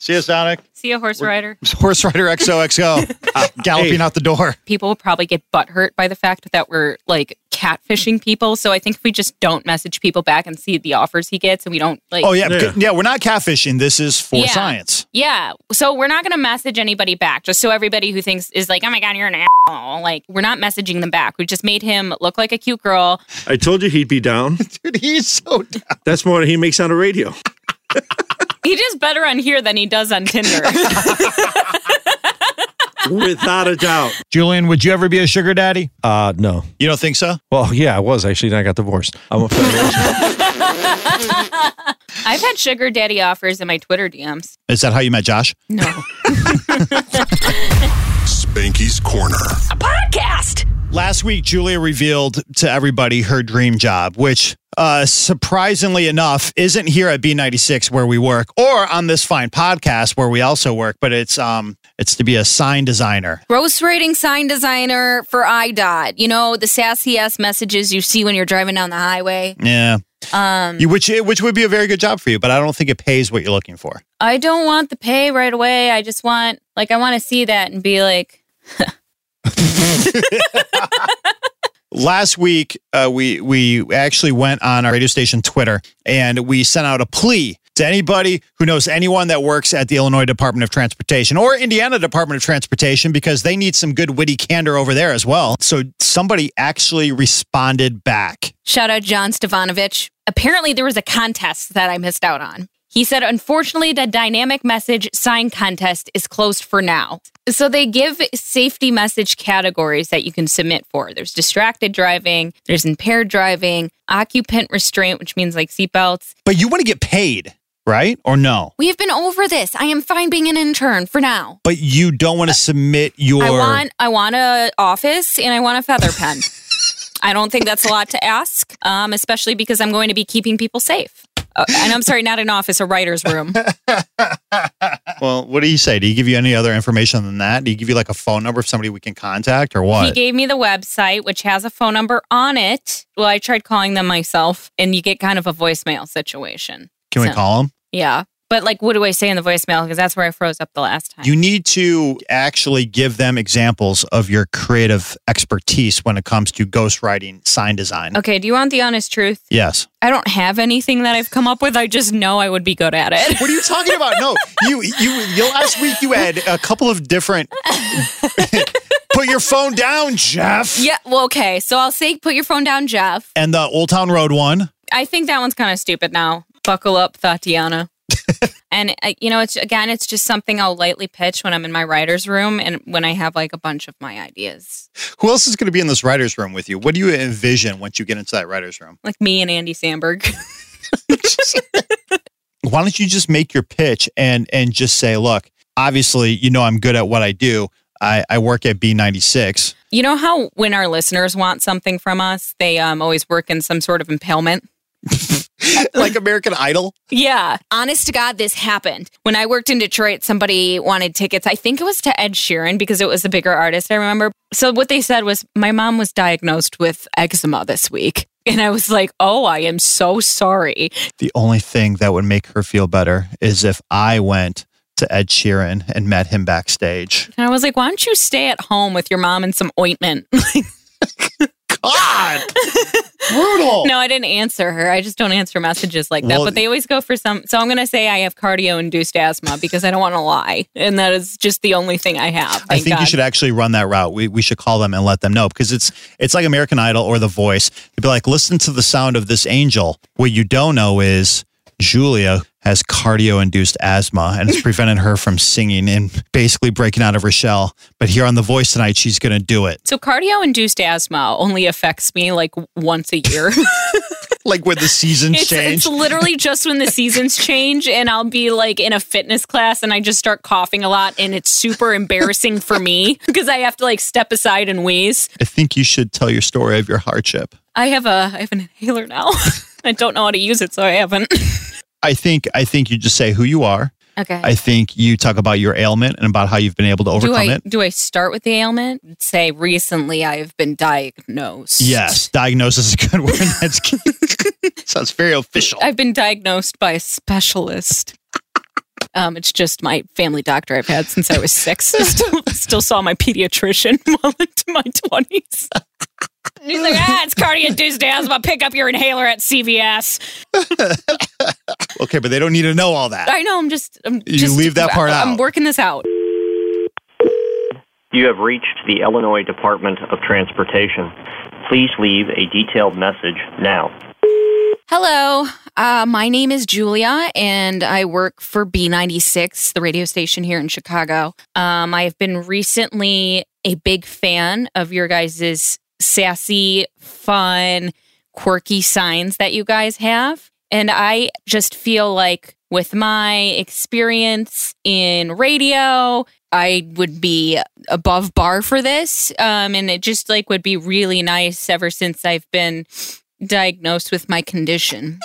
See 0.00 0.14
you, 0.14 0.22
Sonic. 0.22 0.60
See 0.72 0.92
a 0.92 0.98
horse 0.98 1.20
rider? 1.20 1.58
Horse 1.74 2.04
Rider 2.04 2.24
XOXO 2.26 3.14
uh, 3.34 3.48
galloping 3.62 3.92
Hey. 3.94 4.00
out 4.00 4.14
the 4.14 4.20
door. 4.20 4.56
people 4.64 4.88
will 4.88 4.96
probably 4.96 5.26
get 5.26 5.42
butthurt 5.52 5.90
by 5.94 6.08
the 6.08 6.14
fact 6.16 6.50
that 6.52 6.68
we're 6.70 6.96
like 7.06 7.36
catfishing 7.50 8.22
people. 8.22 8.56
So 8.56 8.72
I 8.72 8.78
think 8.78 8.96
if 8.96 9.04
we 9.04 9.12
just 9.12 9.38
don't 9.40 9.66
message 9.66 10.00
people 10.00 10.22
back 10.22 10.46
and 10.46 10.58
see 10.58 10.78
the 10.78 10.94
offers 10.94 11.28
he 11.28 11.38
gets 11.38 11.66
and 11.66 11.72
we 11.72 11.78
don't 11.78 12.02
like 12.10 12.24
Oh, 12.24 12.32
yeah. 12.32 12.48
Yeah. 12.48 12.62
Yeah, 12.62 12.72
yeah 12.76 12.90
we're 12.92 13.02
not 13.02 13.20
catfishing. 13.20 13.78
This 13.78 14.00
is 14.00 14.18
for 14.18 14.36
Yeah. 14.36 14.46
science. 14.48 15.06
Yeah. 15.12 15.52
So 15.70 15.92
we're 15.92 16.06
not 16.06 16.24
gonna 16.24 16.38
message 16.38 16.78
anybody 16.78 17.14
back. 17.14 17.42
Just 17.44 17.60
so 17.60 17.68
everybody 17.70 18.10
who 18.12 18.22
thinks 18.22 18.50
is 18.52 18.70
like, 18.70 18.82
oh 18.84 18.88
my 18.90 19.00
god, 19.00 19.16
you're 19.16 19.26
an 19.28 19.34
asshole. 19.68 20.00
Like 20.00 20.24
we're 20.28 20.40
not 20.40 20.58
messaging 20.58 21.02
them 21.02 21.10
back. 21.10 21.36
We 21.36 21.44
just 21.44 21.62
made 21.62 21.82
him 21.82 22.14
look 22.22 22.38
like 22.38 22.52
a 22.52 22.58
cute 22.58 22.82
girl. 22.82 23.20
I 23.46 23.56
told 23.56 23.82
you 23.82 23.90
he'd 23.90 24.08
be 24.08 24.20
down. 24.20 24.56
Dude, 24.82 24.96
he's 24.96 25.26
so 25.26 25.62
down. 25.64 25.82
That's 26.04 26.24
more 26.24 26.40
than 26.40 26.48
he 26.48 26.56
makes 26.56 26.80
on 26.80 26.88
the 26.88 26.96
radio. 26.96 27.34
He 28.70 28.76
does 28.76 28.94
better 29.00 29.26
on 29.26 29.40
here 29.40 29.60
than 29.60 29.76
he 29.76 29.86
does 29.86 30.12
on 30.12 30.26
Tinder. 30.26 30.60
Without 33.10 33.66
a 33.66 33.74
doubt. 33.74 34.12
Julian, 34.30 34.68
would 34.68 34.84
you 34.84 34.92
ever 34.92 35.08
be 35.08 35.18
a 35.18 35.26
sugar 35.26 35.54
daddy? 35.54 35.90
Uh 36.04 36.32
no. 36.36 36.62
You 36.78 36.86
don't 36.86 37.00
think 37.00 37.16
so? 37.16 37.34
Well, 37.50 37.74
yeah, 37.74 37.96
I 37.96 37.98
was 37.98 38.24
actually. 38.24 38.50
Then 38.50 38.60
I 38.60 38.62
got 38.62 38.76
divorced. 38.76 39.16
I'm 39.32 39.42
a 39.42 39.48
federation. 39.52 40.00
I've 42.24 42.40
had 42.40 42.58
sugar 42.58 42.92
daddy 42.92 43.20
offers 43.20 43.60
in 43.60 43.66
my 43.66 43.78
Twitter 43.78 44.08
DMs. 44.08 44.56
Is 44.68 44.82
that 44.82 44.92
how 44.92 45.00
you 45.00 45.10
met 45.10 45.24
Josh? 45.24 45.52
No. 45.68 45.82
Spanky's 48.24 49.00
Corner. 49.00 49.34
A 49.72 49.76
podcast. 49.76 50.69
Last 50.92 51.22
week, 51.22 51.44
Julia 51.44 51.78
revealed 51.78 52.42
to 52.56 52.68
everybody 52.70 53.22
her 53.22 53.44
dream 53.44 53.78
job, 53.78 54.16
which 54.16 54.56
uh, 54.76 55.06
surprisingly 55.06 56.08
enough 56.08 56.52
isn't 56.56 56.88
here 56.88 57.08
at 57.08 57.20
B96 57.20 57.92
where 57.92 58.06
we 58.06 58.18
work 58.18 58.48
or 58.58 58.90
on 58.92 59.06
this 59.06 59.24
fine 59.24 59.50
podcast 59.50 60.16
where 60.16 60.28
we 60.28 60.40
also 60.40 60.74
work, 60.74 60.96
but 61.00 61.12
it's 61.12 61.38
um 61.38 61.76
it's 61.98 62.16
to 62.16 62.24
be 62.24 62.34
a 62.34 62.44
sign 62.44 62.84
designer. 62.84 63.40
Gross 63.48 63.80
rating 63.80 64.14
sign 64.14 64.48
designer 64.48 65.22
for 65.24 65.42
IDOT. 65.44 66.14
You 66.16 66.26
know, 66.26 66.56
the 66.56 66.66
sassy 66.66 67.18
ass 67.18 67.38
messages 67.38 67.92
you 67.92 68.00
see 68.00 68.24
when 68.24 68.34
you're 68.34 68.44
driving 68.46 68.74
down 68.74 68.90
the 68.90 68.96
highway. 68.96 69.54
Yeah. 69.62 69.98
Um, 70.32 70.78
You, 70.80 70.88
which 70.88 71.08
which 71.08 71.40
would 71.40 71.54
be 71.54 71.62
a 71.62 71.68
very 71.68 71.86
good 71.86 72.00
job 72.00 72.20
for 72.20 72.30
you, 72.30 72.38
but 72.40 72.50
I 72.50 72.58
don't 72.58 72.74
think 72.74 72.90
it 72.90 72.98
pays 72.98 73.30
what 73.30 73.42
you're 73.42 73.52
looking 73.52 73.76
for. 73.76 74.02
I 74.18 74.38
don't 74.38 74.66
want 74.66 74.90
the 74.90 74.96
pay 74.96 75.30
right 75.30 75.52
away. 75.52 75.90
I 75.92 76.02
just 76.02 76.24
want, 76.24 76.58
like, 76.76 76.90
I 76.90 76.96
want 76.98 77.14
to 77.14 77.20
see 77.26 77.44
that 77.46 77.70
and 77.72 77.82
be 77.82 78.02
like, 78.02 78.42
Last 81.92 82.38
week, 82.38 82.78
uh, 82.92 83.10
we 83.12 83.40
we 83.40 83.92
actually 83.92 84.32
went 84.32 84.62
on 84.62 84.86
our 84.86 84.92
radio 84.92 85.08
station 85.08 85.42
Twitter 85.42 85.80
and 86.06 86.38
we 86.40 86.62
sent 86.62 86.86
out 86.86 87.00
a 87.00 87.06
plea 87.06 87.56
to 87.76 87.86
anybody 87.86 88.42
who 88.58 88.66
knows 88.66 88.86
anyone 88.86 89.28
that 89.28 89.42
works 89.42 89.74
at 89.74 89.88
the 89.88 89.96
Illinois 89.96 90.24
Department 90.24 90.62
of 90.62 90.70
Transportation 90.70 91.36
or 91.36 91.56
Indiana 91.56 91.98
Department 91.98 92.36
of 92.36 92.42
Transportation 92.42 93.10
because 93.10 93.42
they 93.42 93.56
need 93.56 93.74
some 93.74 93.94
good 93.94 94.16
witty 94.16 94.36
candor 94.36 94.76
over 94.76 94.94
there 94.94 95.12
as 95.12 95.26
well. 95.26 95.56
So 95.60 95.82
somebody 95.98 96.50
actually 96.56 97.10
responded 97.10 98.04
back. 98.04 98.54
Shout 98.64 98.90
out 98.90 99.02
John 99.02 99.32
Stavanovich. 99.32 100.10
Apparently, 100.26 100.72
there 100.72 100.84
was 100.84 100.96
a 100.96 101.02
contest 101.02 101.74
that 101.74 101.90
I 101.90 101.98
missed 101.98 102.22
out 102.22 102.40
on. 102.40 102.68
He 102.90 103.04
said, 103.04 103.22
unfortunately, 103.22 103.92
the 103.92 104.08
dynamic 104.08 104.64
message 104.64 105.08
sign 105.14 105.48
contest 105.48 106.10
is 106.12 106.26
closed 106.26 106.64
for 106.64 106.82
now. 106.82 107.20
So 107.48 107.68
they 107.68 107.86
give 107.86 108.20
safety 108.34 108.90
message 108.90 109.36
categories 109.36 110.08
that 110.08 110.24
you 110.24 110.32
can 110.32 110.48
submit 110.48 110.84
for. 110.86 111.14
There's 111.14 111.32
distracted 111.32 111.92
driving, 111.92 112.52
there's 112.66 112.84
impaired 112.84 113.28
driving, 113.28 113.92
occupant 114.08 114.72
restraint, 114.72 115.20
which 115.20 115.36
means 115.36 115.54
like 115.54 115.70
seatbelts. 115.70 116.34
But 116.44 116.58
you 116.58 116.66
want 116.66 116.80
to 116.80 116.84
get 116.84 117.00
paid, 117.00 117.54
right? 117.86 118.18
Or 118.24 118.36
no? 118.36 118.72
We 118.76 118.88
have 118.88 118.98
been 118.98 119.12
over 119.12 119.46
this. 119.46 119.76
I 119.76 119.84
am 119.84 120.02
fine 120.02 120.28
being 120.28 120.48
an 120.48 120.56
intern 120.56 121.06
for 121.06 121.20
now. 121.20 121.60
But 121.62 121.78
you 121.78 122.10
don't 122.10 122.38
want 122.38 122.50
to 122.50 122.54
submit 122.54 123.12
your 123.16 123.44
I 123.44 123.50
want 123.50 123.92
I 124.00 124.08
want 124.08 124.34
a 124.34 124.72
office 124.78 125.38
and 125.38 125.54
I 125.54 125.60
want 125.60 125.78
a 125.78 125.82
feather 125.82 126.10
pen. 126.10 126.40
I 127.22 127.32
don't 127.32 127.52
think 127.52 127.66
that's 127.66 127.84
a 127.84 127.88
lot 127.88 128.08
to 128.10 128.24
ask, 128.24 128.74
um, 128.82 129.12
especially 129.12 129.54
because 129.54 129.80
I'm 129.80 129.92
going 129.92 130.08
to 130.08 130.14
be 130.14 130.24
keeping 130.24 130.56
people 130.56 130.80
safe. 130.80 131.26
Uh, 131.56 131.64
and 131.68 131.92
I'm 131.92 132.02
sorry, 132.02 132.22
not 132.22 132.38
an 132.38 132.50
office, 132.50 132.80
a 132.80 132.86
writer's 132.86 133.24
room. 133.24 133.52
Well, 135.20 135.46
what 135.46 135.60
do 135.62 135.70
you 135.70 135.76
say? 135.76 135.98
Do 135.98 136.06
he 136.06 136.14
give 136.14 136.28
you 136.28 136.38
any 136.38 136.54
other 136.54 136.74
information 136.74 137.24
than 137.24 137.38
that? 137.38 137.64
Do 137.64 137.70
he 137.70 137.74
give 137.74 137.90
you 137.90 137.94
like 137.94 138.08
a 138.08 138.14
phone 138.14 138.42
number 138.42 138.58
of 138.58 138.66
somebody 138.66 138.88
we 138.88 139.00
can 139.00 139.14
contact 139.14 139.76
or 139.76 139.82
what? 139.82 140.06
He 140.06 140.12
gave 140.12 140.34
me 140.34 140.46
the 140.46 140.56
website, 140.56 141.24
which 141.24 141.42
has 141.42 141.64
a 141.64 141.70
phone 141.70 141.92
number 141.92 142.22
on 142.30 142.56
it. 142.56 143.04
Well, 143.18 143.26
I 143.26 143.38
tried 143.38 143.64
calling 143.64 143.92
them 143.94 144.06
myself, 144.06 144.70
and 144.78 144.94
you 144.94 145.02
get 145.02 145.20
kind 145.20 145.38
of 145.38 145.46
a 145.46 145.52
voicemail 145.52 146.08
situation. 146.08 146.88
Can 147.10 147.22
we 147.22 147.30
call 147.30 147.60
him? 147.60 147.72
Yeah. 147.92 148.24
But, 148.50 148.64
like, 148.64 148.82
what 148.82 148.92
do 148.94 149.04
I 149.04 149.12
say 149.12 149.30
in 149.30 149.36
the 149.36 149.42
voicemail? 149.42 149.84
Because 149.84 149.96
that's 149.96 150.16
where 150.16 150.26
I 150.26 150.32
froze 150.32 150.60
up 150.60 150.70
the 150.74 150.80
last 150.80 151.14
time. 151.14 151.24
You 151.24 151.36
need 151.36 151.64
to 151.66 152.18
actually 152.28 152.84
give 152.84 153.16
them 153.16 153.38
examples 153.38 154.02
of 154.04 154.28
your 154.28 154.46
creative 154.52 155.16
expertise 155.28 156.00
when 156.04 156.16
it 156.18 156.24
comes 156.24 156.50
to 156.52 156.66
ghostwriting 156.66 157.46
sign 157.46 157.76
design. 157.76 158.16
okay, 158.16 158.38
do 158.40 158.48
you 158.48 158.52
want 158.54 158.72
the 158.72 158.82
honest 158.82 159.12
truth? 159.12 159.46
Yes. 159.50 159.86
I 160.02 160.10
don't 160.10 160.26
have 160.26 160.58
anything 160.58 161.04
that 161.04 161.14
I've 161.14 161.30
come 161.30 161.46
up 161.46 161.62
with. 161.62 161.76
I 161.76 161.86
just 161.86 162.12
know 162.12 162.40
I 162.40 162.50
would 162.50 162.64
be 162.64 162.74
good 162.74 162.94
at 162.94 163.12
it. 163.14 163.40
What 163.40 163.48
are 163.48 163.52
you 163.52 163.62
talking 163.62 163.94
about? 163.94 164.14
No, 164.18 164.34
you 164.62 164.82
you, 164.82 165.10
you 165.34 165.44
last 165.50 165.80
week 165.80 166.02
you 166.02 166.12
had 166.12 166.38
a 166.48 166.58
couple 166.58 166.90
of 166.90 167.06
different. 167.06 167.50
Put 169.12 169.26
your 169.28 169.40
phone 169.40 169.74
down, 169.74 170.16
Jeff. 170.16 170.78
yeah, 170.78 170.96
well, 171.04 171.24
okay. 171.24 171.60
So 171.60 171.76
I'll 171.78 171.90
say, 171.92 172.16
put 172.16 172.34
your 172.34 172.44
phone 172.44 172.62
down, 172.64 172.86
Jeff. 172.86 173.30
And 173.34 173.52
the 173.52 173.60
Old 173.60 173.88
Town 173.90 174.08
Road 174.10 174.32
one. 174.32 174.70
I 174.92 175.04
think 175.04 175.26
that 175.26 175.40
one's 175.40 175.54
kind 175.54 175.72
of 175.72 175.78
stupid 175.78 176.12
now. 176.12 176.46
Buckle 176.64 176.96
up, 176.96 177.16
Tatiana. 177.18 177.90
and 178.70 178.94
uh, 179.02 179.12
you 179.20 179.30
know, 179.30 179.40
it's 179.40 179.56
again, 179.56 179.90
it's 179.90 180.06
just 180.06 180.24
something 180.24 180.60
I'll 180.60 180.76
lightly 180.76 181.06
pitch 181.08 181.42
when 181.44 181.54
I'm 181.54 181.64
in 181.64 181.72
my 181.72 181.84
writer's 181.84 182.28
room 182.28 182.60
and 182.60 182.80
when 182.84 183.04
I 183.04 183.12
have 183.12 183.34
like 183.34 183.52
a 183.52 183.58
bunch 183.58 183.88
of 183.88 183.94
my 184.00 184.20
ideas, 184.20 184.90
Who 185.18 185.28
else 185.28 185.46
is 185.46 185.56
going 185.56 185.66
to 185.66 185.72
be 185.72 185.80
in 185.80 185.86
this 185.86 186.04
writer's 186.04 186.36
room 186.38 186.52
with 186.52 186.68
you? 186.68 186.78
What 186.78 186.94
do 186.94 187.00
you 187.00 187.12
envision 187.12 187.78
once 187.80 187.98
you 187.98 188.04
get 188.04 188.18
into 188.18 188.36
that 188.36 188.48
writer's 188.48 188.80
room? 188.80 188.98
like 189.04 189.20
me 189.20 189.40
and 189.42 189.50
Andy 189.50 189.74
Samberg. 189.74 190.24
Why 192.62 192.82
don't 192.82 192.98
you 192.98 193.06
just 193.06 193.28
make 193.28 193.54
your 193.54 193.62
pitch 193.62 194.08
and 194.16 194.48
and 194.52 194.72
just 194.72 194.96
say, 194.98 195.16
look, 195.16 195.50
obviously, 195.76 196.30
you 196.30 196.50
know, 196.50 196.62
I'm 196.62 196.78
good 196.78 196.96
at 196.96 197.08
what 197.08 197.22
I 197.22 197.32
do. 197.32 197.68
I, 198.00 198.24
I 198.30 198.38
work 198.38 198.64
at 198.64 198.80
B96. 198.80 199.74
you 199.90 200.02
know 200.02 200.16
how 200.16 200.48
when 200.54 200.72
our 200.72 200.88
listeners 200.88 201.36
want 201.36 201.60
something 201.62 201.98
from 201.98 202.20
us, 202.20 202.54
they 202.58 202.78
um, 202.78 203.02
always 203.02 203.28
work 203.28 203.50
in 203.50 203.60
some 203.60 203.80
sort 203.80 204.00
of 204.00 204.08
impalement. 204.08 204.68
like 205.94 206.16
American 206.16 206.54
Idol. 206.54 206.94
Yeah. 207.10 207.58
Honest 207.70 208.06
to 208.06 208.12
God, 208.12 208.38
this 208.38 208.54
happened. 208.54 209.10
When 209.22 209.36
I 209.36 209.46
worked 209.46 209.70
in 209.70 209.78
Detroit, 209.78 210.22
somebody 210.22 210.78
wanted 210.78 211.14
tickets. 211.14 211.46
I 211.46 211.54
think 211.54 211.80
it 211.80 211.84
was 211.84 212.00
to 212.02 212.20
Ed 212.20 212.34
Sheeran 212.34 212.78
because 212.78 213.00
it 213.00 213.08
was 213.08 213.24
a 213.24 213.28
bigger 213.28 213.52
artist, 213.52 213.90
I 213.90 213.96
remember. 213.96 214.32
So 214.52 214.72
what 214.72 214.88
they 214.88 215.00
said 215.00 215.24
was, 215.24 215.44
My 215.54 215.72
mom 215.72 215.98
was 215.98 216.12
diagnosed 216.12 216.78
with 216.78 217.06
eczema 217.16 217.64
this 217.64 217.90
week. 217.90 218.26
And 218.46 218.60
I 218.60 218.70
was 218.70 218.90
like, 218.90 219.10
Oh, 219.20 219.44
I 219.44 219.60
am 219.60 219.78
so 219.78 220.20
sorry. 220.20 220.90
The 221.18 221.30
only 221.34 221.60
thing 221.60 221.94
that 221.96 222.12
would 222.12 222.24
make 222.24 222.46
her 222.48 222.62
feel 222.62 222.86
better 222.86 223.28
is 223.40 223.64
if 223.64 223.80
I 223.90 224.20
went 224.20 224.66
to 224.96 225.12
Ed 225.12 225.28
Sheeran 225.28 225.84
and 225.94 226.08
met 226.08 226.26
him 226.26 226.44
backstage. 226.44 227.30
And 227.36 227.46
I 227.46 227.50
was 227.50 227.62
like, 227.62 227.76
Why 227.76 227.88
don't 227.88 228.04
you 228.06 228.14
stay 228.14 228.48
at 228.48 228.60
home 228.60 228.94
with 228.94 229.10
your 229.10 229.18
mom 229.18 229.44
and 229.44 229.54
some 229.54 229.70
ointment? 229.78 230.26
God, 231.82 232.42
brutal. 233.30 233.86
no, 233.86 233.98
I 233.98 234.08
didn't 234.08 234.26
answer 234.26 234.72
her. 234.72 234.90
I 234.90 235.00
just 235.00 235.16
don't 235.18 235.32
answer 235.32 235.60
messages 235.60 236.10
like 236.10 236.24
that. 236.26 236.38
Well- 236.38 236.44
but 236.44 236.54
they 236.54 236.66
always 236.66 236.86
go 236.86 237.00
for 237.00 237.16
some. 237.16 237.42
So 237.46 237.58
I'm 237.58 237.66
going 237.66 237.78
to 237.78 237.86
say 237.86 238.08
I 238.08 238.18
have 238.18 238.34
cardio 238.34 238.78
induced 238.78 239.16
asthma 239.16 239.58
because 239.58 239.84
I 239.84 239.90
don't 239.90 240.00
want 240.00 240.14
to 240.14 240.20
lie. 240.20 240.66
And 240.74 240.98
that 240.98 241.12
is 241.12 241.36
just 241.36 241.62
the 241.62 241.74
only 241.74 241.98
thing 241.98 242.18
I 242.18 242.30
have. 242.30 242.64
I 242.68 242.78
think 242.78 242.96
God. 242.96 243.00
you 243.00 243.06
should 243.06 243.20
actually 243.20 243.52
run 243.52 243.72
that 243.72 243.88
route. 243.88 244.12
We, 244.12 244.28
we 244.28 244.42
should 244.42 244.58
call 244.58 244.78
them 244.78 244.94
and 244.94 245.04
let 245.04 245.20
them 245.20 245.32
know 245.32 245.48
because 245.48 245.72
it's 245.72 245.92
it's 246.18 246.34
like 246.34 246.44
American 246.46 246.78
Idol 246.78 247.02
or 247.02 247.18
The 247.18 247.28
Voice. 247.28 247.70
You'd 247.96 248.02
be 248.02 248.08
like, 248.08 248.26
listen 248.26 248.58
to 248.58 248.72
the 248.72 248.82
sound 248.82 249.16
of 249.16 249.26
this 249.26 249.46
angel. 249.46 249.98
What 250.16 250.30
you 250.30 250.44
don't 250.44 250.74
know 250.74 251.00
is 251.00 251.44
Julia 251.80 252.42
has 252.62 252.82
cardio 252.82 253.42
induced 253.42 253.76
asthma 253.80 254.36
and 254.38 254.48
it's 254.48 254.60
prevented 254.62 254.98
her 254.98 255.16
from 255.16 255.38
singing 255.38 255.88
and 255.88 256.22
basically 256.32 256.70
breaking 256.70 257.02
out 257.02 257.16
of 257.16 257.22
her 257.22 257.30
shell. 257.30 257.76
But 257.98 258.10
here 258.10 258.24
on 258.24 258.34
The 258.34 258.42
Voice 258.42 258.72
tonight, 258.72 258.96
she's 258.96 259.18
going 259.18 259.38
to 259.38 259.44
do 259.44 259.66
it. 259.66 259.86
So 259.86 259.98
cardio 259.98 260.44
induced 260.44 260.80
asthma 260.80 261.36
only 261.38 261.66
affects 261.66 262.14
me 262.14 262.32
like 262.32 262.52
once 262.76 263.12
a 263.12 263.18
year. 263.18 263.50
Like 264.44 264.64
when 264.64 264.78
the 264.78 264.88
seasons 264.88 265.42
it's, 265.42 265.50
change. 265.50 265.74
it's 265.74 265.86
literally 265.86 266.34
just 266.34 266.64
when 266.64 266.78
the 266.78 266.86
seasons 266.86 267.36
change 267.36 267.86
and 267.86 268.08
I'll 268.08 268.24
be 268.24 268.50
like 268.50 268.80
in 268.80 268.94
a 268.94 268.98
fitness 268.98 269.44
class 269.44 269.82
and 269.82 269.92
I 269.92 270.00
just 270.00 270.18
start 270.18 270.42
coughing 270.42 270.82
a 270.82 270.88
lot 270.88 271.14
and 271.18 271.34
it's 271.34 271.50
super 271.50 271.92
embarrassing 271.92 272.60
for 272.60 272.78
me 272.78 273.18
because 273.26 273.50
I 273.50 273.58
have 273.58 273.76
to 273.76 273.84
like 273.84 274.00
step 274.00 274.32
aside 274.32 274.70
and 274.70 274.82
wheeze. 274.82 275.28
I 275.42 275.44
think 275.44 275.76
you 275.76 275.84
should 275.84 276.12
tell 276.12 276.30
your 276.30 276.40
story 276.40 276.78
of 276.78 276.88
your 276.88 276.98
hardship. 276.98 277.54
I 277.76 277.88
have 277.88 278.06
a 278.06 278.30
I 278.32 278.40
have 278.40 278.52
an 278.52 278.60
inhaler 278.60 279.06
now. 279.06 279.30
I 279.84 279.92
don't 279.92 280.14
know 280.14 280.24
how 280.24 280.30
to 280.30 280.38
use 280.38 280.62
it, 280.62 280.72
so 280.72 280.82
I 280.84 280.92
haven't. 280.92 281.32
I 282.02 282.14
think 282.14 282.48
I 282.54 282.64
think 282.64 282.90
you 282.90 282.98
just 282.98 283.16
say 283.16 283.32
who 283.32 283.44
you 283.44 283.62
are. 283.62 283.92
Okay. 284.18 284.40
I 284.42 284.54
think 284.54 284.96
you 284.96 285.16
talk 285.16 285.38
about 285.38 285.60
your 285.60 285.74
ailment 285.74 286.16
and 286.18 286.26
about 286.26 286.48
how 286.48 286.58
you've 286.58 286.74
been 286.74 286.86
able 286.86 287.04
to 287.06 287.10
do 287.10 287.16
overcome 287.16 287.36
I 287.36 287.54
it. 287.54 287.62
do 287.68 287.80
I 287.80 287.88
start 287.88 288.32
with 288.32 288.42
the 288.42 288.52
ailment? 288.52 289.22
Say 289.22 289.50
recently 289.50 290.24
I 290.24 290.36
have 290.38 290.54
been 290.56 290.74
diagnosed. 290.74 291.80
Yes, 291.80 292.28
diagnosis 292.28 292.88
is 292.88 292.94
a 292.94 293.08
good 293.08 293.20
word. 293.20 293.34
That's 293.60 293.80
sounds 294.90 295.12
very 295.12 295.32
official. 295.32 295.78
I've 295.82 295.96
been 295.96 296.12
diagnosed 296.12 296.78
by 296.78 296.92
a 296.92 297.00
specialist. 297.00 298.14
Um, 299.14 299.36
it's 299.36 299.52
just 299.52 299.82
my 299.82 300.04
family 300.14 300.42
doctor 300.42 300.76
I've 300.76 300.86
had 300.86 301.06
since 301.06 301.30
I 301.30 301.38
was 301.38 301.52
six. 301.52 301.86
still, 301.98 302.42
still 302.48 302.80
saw 302.80 303.02
my 303.02 303.14
pediatrician 303.14 303.98
well 304.22 304.32
into 304.38 304.64
my 304.68 304.82
twenties. 305.08 305.68
He's 306.62 306.80
like, 306.80 306.94
ah, 306.96 307.22
it's 307.24 307.34
cardio-induced 307.34 308.02
asthma. 308.04 308.40
Pick 308.40 308.62
up 308.62 308.74
your 308.74 308.88
inhaler 308.88 309.26
at 309.26 309.38
CVS. 309.40 310.44
Okay, 312.00 312.18
but 312.18 312.30
they 312.30 312.38
don't 312.38 312.52
need 312.52 312.62
to 312.62 312.74
know 312.74 312.92
all 312.92 313.08
that. 313.08 313.28
I 313.30 313.42
know. 313.42 313.58
I'm 313.58 313.70
just. 313.70 313.98
I'm 314.04 314.16
You 314.26 314.38
just, 314.38 314.56
leave 314.56 314.74
that 314.74 314.90
part 314.90 315.10
I'm 315.10 315.36
working 315.36 315.64
this 315.64 315.78
out. 315.78 316.04
You 318.12 318.26
have 318.26 318.38
reached 318.38 318.80
the 318.86 319.00
Illinois 319.02 319.42
Department 319.42 320.00
of 320.10 320.18
Transportation. 320.20 321.12
Please 321.68 321.90
leave 321.98 322.28
a 322.30 322.46
detailed 322.46 322.96
message 322.96 323.38
now. 323.60 323.96
Hello, 324.88 325.46
uh, 325.80 326.04
my 326.04 326.28
name 326.28 326.52
is 326.52 326.66
Julia, 326.66 327.30
and 327.34 327.82
I 327.82 328.04
work 328.04 328.42
for 328.42 328.66
B96, 328.66 329.72
the 329.72 329.80
radio 329.80 330.04
station 330.04 330.44
here 330.44 330.60
in 330.60 330.68
Chicago. 330.68 331.32
Um, 331.54 331.94
I 331.94 332.02
have 332.02 332.18
been 332.18 332.36
recently 332.46 333.46
a 333.64 333.76
big 333.76 334.04
fan 334.04 334.68
of 334.74 334.92
your 334.92 335.08
guys' 335.08 335.78
sassy, 335.98 336.84
fun, 336.98 337.92
quirky 338.34 338.82
signs 338.82 339.38
that 339.38 339.54
you 339.54 339.64
guys 339.64 339.96
have. 339.96 340.50
And 340.70 340.90
I 340.90 341.30
just 341.46 341.74
feel 341.74 342.12
like 342.12 342.56
with 342.70 342.94
my 342.94 343.36
experience 343.36 344.74
in 344.84 345.32
radio, 345.32 346.26
I 346.52 346.90
would 346.92 347.22
be 347.22 347.58
above 347.88 348.34
bar 348.34 348.60
for 348.60 348.82
this. 348.82 349.32
Um, 349.38 349.74
and 349.74 349.88
it 349.88 350.02
just 350.02 350.28
like 350.28 350.50
would 350.50 350.62
be 350.62 350.76
really 350.76 351.22
nice 351.22 351.70
ever 351.70 351.88
since 351.88 352.26
I've 352.26 352.46
been 352.50 352.84
diagnosed 353.42 354.12
with 354.12 354.28
my 354.28 354.42
condition. 354.42 355.18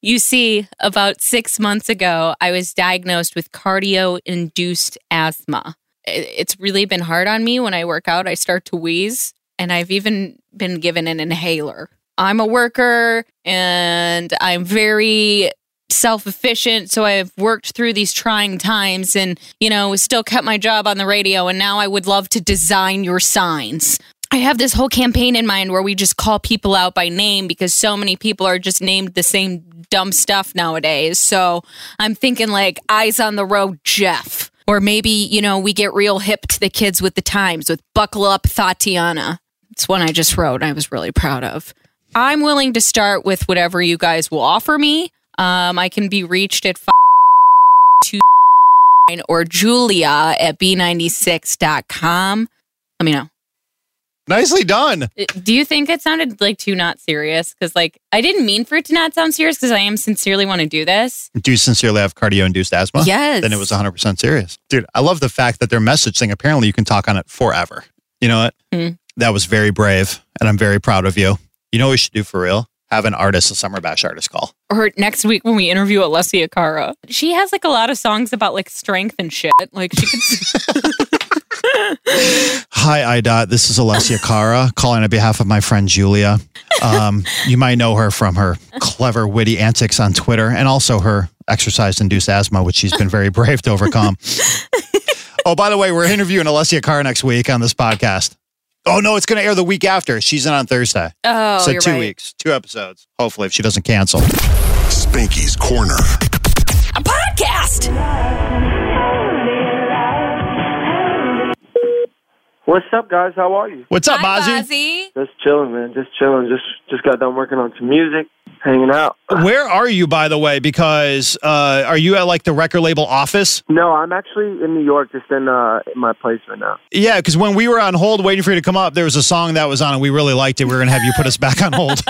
You 0.00 0.18
see, 0.18 0.68
about 0.78 1.20
six 1.20 1.58
months 1.58 1.88
ago, 1.88 2.34
I 2.40 2.52
was 2.52 2.72
diagnosed 2.72 3.34
with 3.34 3.50
cardio 3.50 4.20
induced 4.24 4.96
asthma. 5.10 5.74
It's 6.04 6.58
really 6.58 6.84
been 6.84 7.00
hard 7.00 7.26
on 7.26 7.44
me 7.44 7.58
when 7.58 7.74
I 7.74 7.84
work 7.84 8.06
out. 8.06 8.28
I 8.28 8.34
start 8.34 8.64
to 8.66 8.76
wheeze, 8.76 9.34
and 9.58 9.72
I've 9.72 9.90
even 9.90 10.38
been 10.56 10.78
given 10.80 11.08
an 11.08 11.20
inhaler. 11.20 11.90
I'm 12.16 12.40
a 12.40 12.46
worker 12.46 13.24
and 13.44 14.32
I'm 14.40 14.64
very 14.64 15.50
self 15.90 16.26
efficient. 16.26 16.90
So 16.90 17.04
I've 17.04 17.32
worked 17.38 17.72
through 17.72 17.92
these 17.92 18.12
trying 18.12 18.58
times 18.58 19.16
and, 19.16 19.38
you 19.60 19.70
know, 19.70 19.96
still 19.96 20.22
kept 20.22 20.44
my 20.44 20.58
job 20.58 20.86
on 20.86 20.98
the 20.98 21.06
radio. 21.06 21.48
And 21.48 21.58
now 21.58 21.78
I 21.78 21.86
would 21.86 22.06
love 22.06 22.28
to 22.30 22.40
design 22.40 23.04
your 23.04 23.20
signs. 23.20 23.98
I 24.30 24.36
have 24.36 24.58
this 24.58 24.74
whole 24.74 24.88
campaign 24.88 25.36
in 25.36 25.46
mind 25.46 25.72
where 25.72 25.82
we 25.82 25.94
just 25.94 26.16
call 26.16 26.38
people 26.38 26.74
out 26.74 26.94
by 26.94 27.08
name 27.08 27.48
because 27.48 27.72
so 27.72 27.96
many 27.96 28.14
people 28.14 28.46
are 28.46 28.58
just 28.58 28.82
named 28.82 29.14
the 29.14 29.22
same 29.22 29.64
dumb 29.90 30.12
stuff 30.12 30.54
nowadays. 30.54 31.18
So 31.18 31.62
I'm 31.98 32.14
thinking 32.14 32.48
like 32.48 32.78
Eyes 32.88 33.20
on 33.20 33.36
the 33.36 33.46
Road 33.46 33.78
Jeff. 33.84 34.50
Or 34.66 34.80
maybe, 34.80 35.08
you 35.08 35.40
know, 35.40 35.58
we 35.58 35.72
get 35.72 35.94
real 35.94 36.18
hip 36.18 36.42
to 36.48 36.60
the 36.60 36.68
kids 36.68 37.00
with 37.00 37.14
the 37.14 37.22
times 37.22 37.70
with 37.70 37.80
Buckle 37.94 38.24
Up 38.24 38.42
Tatiana. 38.42 39.40
It's 39.70 39.88
one 39.88 40.02
I 40.02 40.08
just 40.08 40.36
wrote. 40.36 40.62
I 40.62 40.72
was 40.72 40.92
really 40.92 41.10
proud 41.10 41.42
of. 41.42 41.72
I'm 42.14 42.42
willing 42.42 42.74
to 42.74 42.80
start 42.82 43.24
with 43.24 43.48
whatever 43.48 43.80
you 43.80 43.96
guys 43.96 44.30
will 44.30 44.40
offer 44.40 44.76
me. 44.78 45.10
Um, 45.38 45.78
I 45.78 45.88
can 45.88 46.10
be 46.10 46.22
reached 46.22 46.66
at 46.66 46.76
five 46.76 46.92
two 48.04 48.20
or 49.26 49.44
Julia 49.44 50.36
at 50.38 50.58
b96.com. 50.58 52.48
Let 53.00 53.04
me 53.04 53.12
know. 53.12 53.30
Nicely 54.28 54.62
done. 54.62 55.04
Uh, 55.04 55.24
Do 55.42 55.54
you 55.54 55.64
think 55.64 55.88
it 55.88 56.02
sounded 56.02 56.40
like 56.40 56.58
too 56.58 56.74
not 56.74 57.00
serious? 57.00 57.54
Because 57.54 57.74
like 57.74 57.98
I 58.12 58.20
didn't 58.20 58.44
mean 58.44 58.64
for 58.64 58.76
it 58.76 58.84
to 58.86 58.92
not 58.92 59.14
sound 59.14 59.34
serious 59.34 59.56
because 59.56 59.70
I 59.70 59.78
am 59.78 59.96
sincerely 59.96 60.44
want 60.46 60.60
to 60.60 60.66
do 60.66 60.84
this. 60.84 61.30
Do 61.40 61.50
you 61.50 61.56
sincerely 61.56 62.00
have 62.00 62.14
cardio 62.14 62.44
induced 62.44 62.72
asthma? 62.72 63.02
Yes. 63.04 63.42
Then 63.42 63.52
it 63.52 63.58
was 63.58 63.70
100% 63.70 64.18
serious. 64.18 64.58
Dude, 64.68 64.84
I 64.94 65.00
love 65.00 65.20
the 65.20 65.28
fact 65.28 65.60
that 65.60 65.70
their 65.70 65.80
message 65.80 66.18
thing, 66.18 66.30
apparently 66.30 66.66
you 66.66 66.72
can 66.72 66.84
talk 66.84 67.08
on 67.08 67.16
it 67.16 67.28
forever. 67.28 67.84
You 68.20 68.28
know 68.28 68.44
what? 68.44 68.54
Hmm. 68.72 68.88
That 69.16 69.30
was 69.30 69.46
very 69.46 69.70
brave, 69.70 70.20
and 70.40 70.48
I'm 70.48 70.58
very 70.58 70.80
proud 70.80 71.04
of 71.04 71.16
you. 71.18 71.38
You 71.72 71.78
know 71.78 71.86
what 71.86 71.92
we 71.92 71.96
should 71.96 72.12
do 72.12 72.22
for 72.22 72.40
real? 72.40 72.68
Have 72.90 73.04
an 73.04 73.14
artist, 73.14 73.50
a 73.50 73.54
Summer 73.54 73.80
Bash 73.80 74.04
artist 74.04 74.30
call. 74.30 74.52
Or 74.70 74.90
next 74.96 75.24
week 75.24 75.44
when 75.44 75.56
we 75.56 75.70
interview 75.70 76.00
Alessia 76.00 76.50
Cara, 76.50 76.94
she 77.08 77.32
has 77.32 77.52
like 77.52 77.64
a 77.64 77.68
lot 77.68 77.90
of 77.90 77.98
songs 77.98 78.32
about 78.32 78.54
like 78.54 78.70
strength 78.70 79.14
and 79.18 79.32
shit. 79.32 79.52
Like 79.72 79.92
she 79.94 80.06
could. 80.06 81.08
Hi, 82.70 83.20
IDOT. 83.20 83.48
This 83.48 83.70
is 83.70 83.78
Alessia 83.78 84.22
Cara 84.22 84.70
calling 84.76 85.02
on 85.02 85.10
behalf 85.10 85.40
of 85.40 85.46
my 85.46 85.60
friend 85.60 85.88
Julia. 85.88 86.38
Um, 86.82 87.24
you 87.46 87.56
might 87.56 87.76
know 87.76 87.94
her 87.96 88.10
from 88.10 88.36
her 88.36 88.56
clever, 88.80 89.26
witty 89.26 89.58
antics 89.58 89.98
on 90.00 90.12
Twitter 90.12 90.48
and 90.48 90.68
also 90.68 91.00
her 91.00 91.28
exercise 91.48 92.00
induced 92.00 92.28
asthma, 92.28 92.62
which 92.62 92.76
she's 92.76 92.96
been 92.96 93.08
very 93.08 93.30
brave 93.30 93.62
to 93.62 93.70
overcome. 93.70 94.16
oh, 95.46 95.54
by 95.54 95.70
the 95.70 95.78
way, 95.78 95.90
we're 95.92 96.10
interviewing 96.10 96.46
Alessia 96.46 96.82
Cara 96.82 97.02
next 97.02 97.24
week 97.24 97.50
on 97.50 97.60
this 97.60 97.74
podcast. 97.74 98.36
Oh, 98.86 99.00
no, 99.00 99.16
it's 99.16 99.26
going 99.26 99.40
to 99.40 99.44
air 99.44 99.54
the 99.54 99.64
week 99.64 99.84
after. 99.84 100.20
She's 100.20 100.46
in 100.46 100.52
on 100.52 100.66
Thursday. 100.66 101.10
Oh, 101.24 101.58
so 101.58 101.70
you're 101.72 101.80
two 101.80 101.90
right. 101.90 101.98
weeks, 101.98 102.32
two 102.34 102.52
episodes. 102.52 103.06
Hopefully, 103.18 103.46
if 103.46 103.52
she 103.52 103.62
doesn't 103.62 103.82
cancel. 103.82 104.20
Spanky's 104.20 105.56
Corner. 105.56 105.96
A 106.94 107.02
podcast. 107.02 108.37
What's 112.68 112.84
up, 112.92 113.08
guys? 113.08 113.32
How 113.34 113.54
are 113.54 113.70
you? 113.70 113.86
What's 113.88 114.08
up, 114.08 114.20
Hi, 114.20 114.40
Ozzy? 114.40 114.60
Ozzy. 114.60 115.14
Just 115.14 115.40
chilling, 115.40 115.72
man. 115.72 115.94
Just 115.94 116.10
chilling. 116.18 116.50
Just 116.52 116.64
just 116.90 117.02
got 117.02 117.18
done 117.18 117.34
working 117.34 117.56
on 117.56 117.72
some 117.78 117.88
music, 117.88 118.26
hanging 118.62 118.90
out. 118.90 119.16
Where 119.30 119.68
are 119.68 119.88
you, 119.88 120.06
by 120.06 120.28
the 120.28 120.38
way? 120.38 120.58
Because 120.58 121.36
uh, 121.42 121.84
are 121.86 121.98
you 121.98 122.16
at 122.16 122.22
like 122.22 122.44
the 122.44 122.52
record 122.52 122.80
label 122.80 123.04
office? 123.04 123.62
No, 123.68 123.92
I'm 123.92 124.12
actually 124.12 124.62
in 124.64 124.74
New 124.74 124.84
York, 124.84 125.12
just 125.12 125.30
in 125.30 125.48
uh 125.48 125.80
in 125.94 126.00
my 126.00 126.12
place 126.14 126.40
right 126.48 126.58
now. 126.58 126.78
Yeah, 126.90 127.16
because 127.18 127.36
when 127.36 127.54
we 127.54 127.68
were 127.68 127.80
on 127.80 127.94
hold 127.94 128.24
waiting 128.24 128.42
for 128.42 128.50
you 128.50 128.56
to 128.56 128.62
come 128.62 128.76
up, 128.76 128.94
there 128.94 129.04
was 129.04 129.16
a 129.16 129.22
song 129.22 129.54
that 129.54 129.66
was 129.66 129.82
on 129.82 129.92
and 129.92 130.02
we 130.02 130.10
really 130.10 130.34
liked 130.34 130.60
it. 130.60 130.64
We 130.64 130.70
were 130.70 130.78
going 130.78 130.88
to 130.88 130.92
have 130.92 131.02
you 131.02 131.12
put 131.16 131.26
us 131.26 131.36
back 131.36 131.62
on 131.62 131.72
hold. 131.72 132.02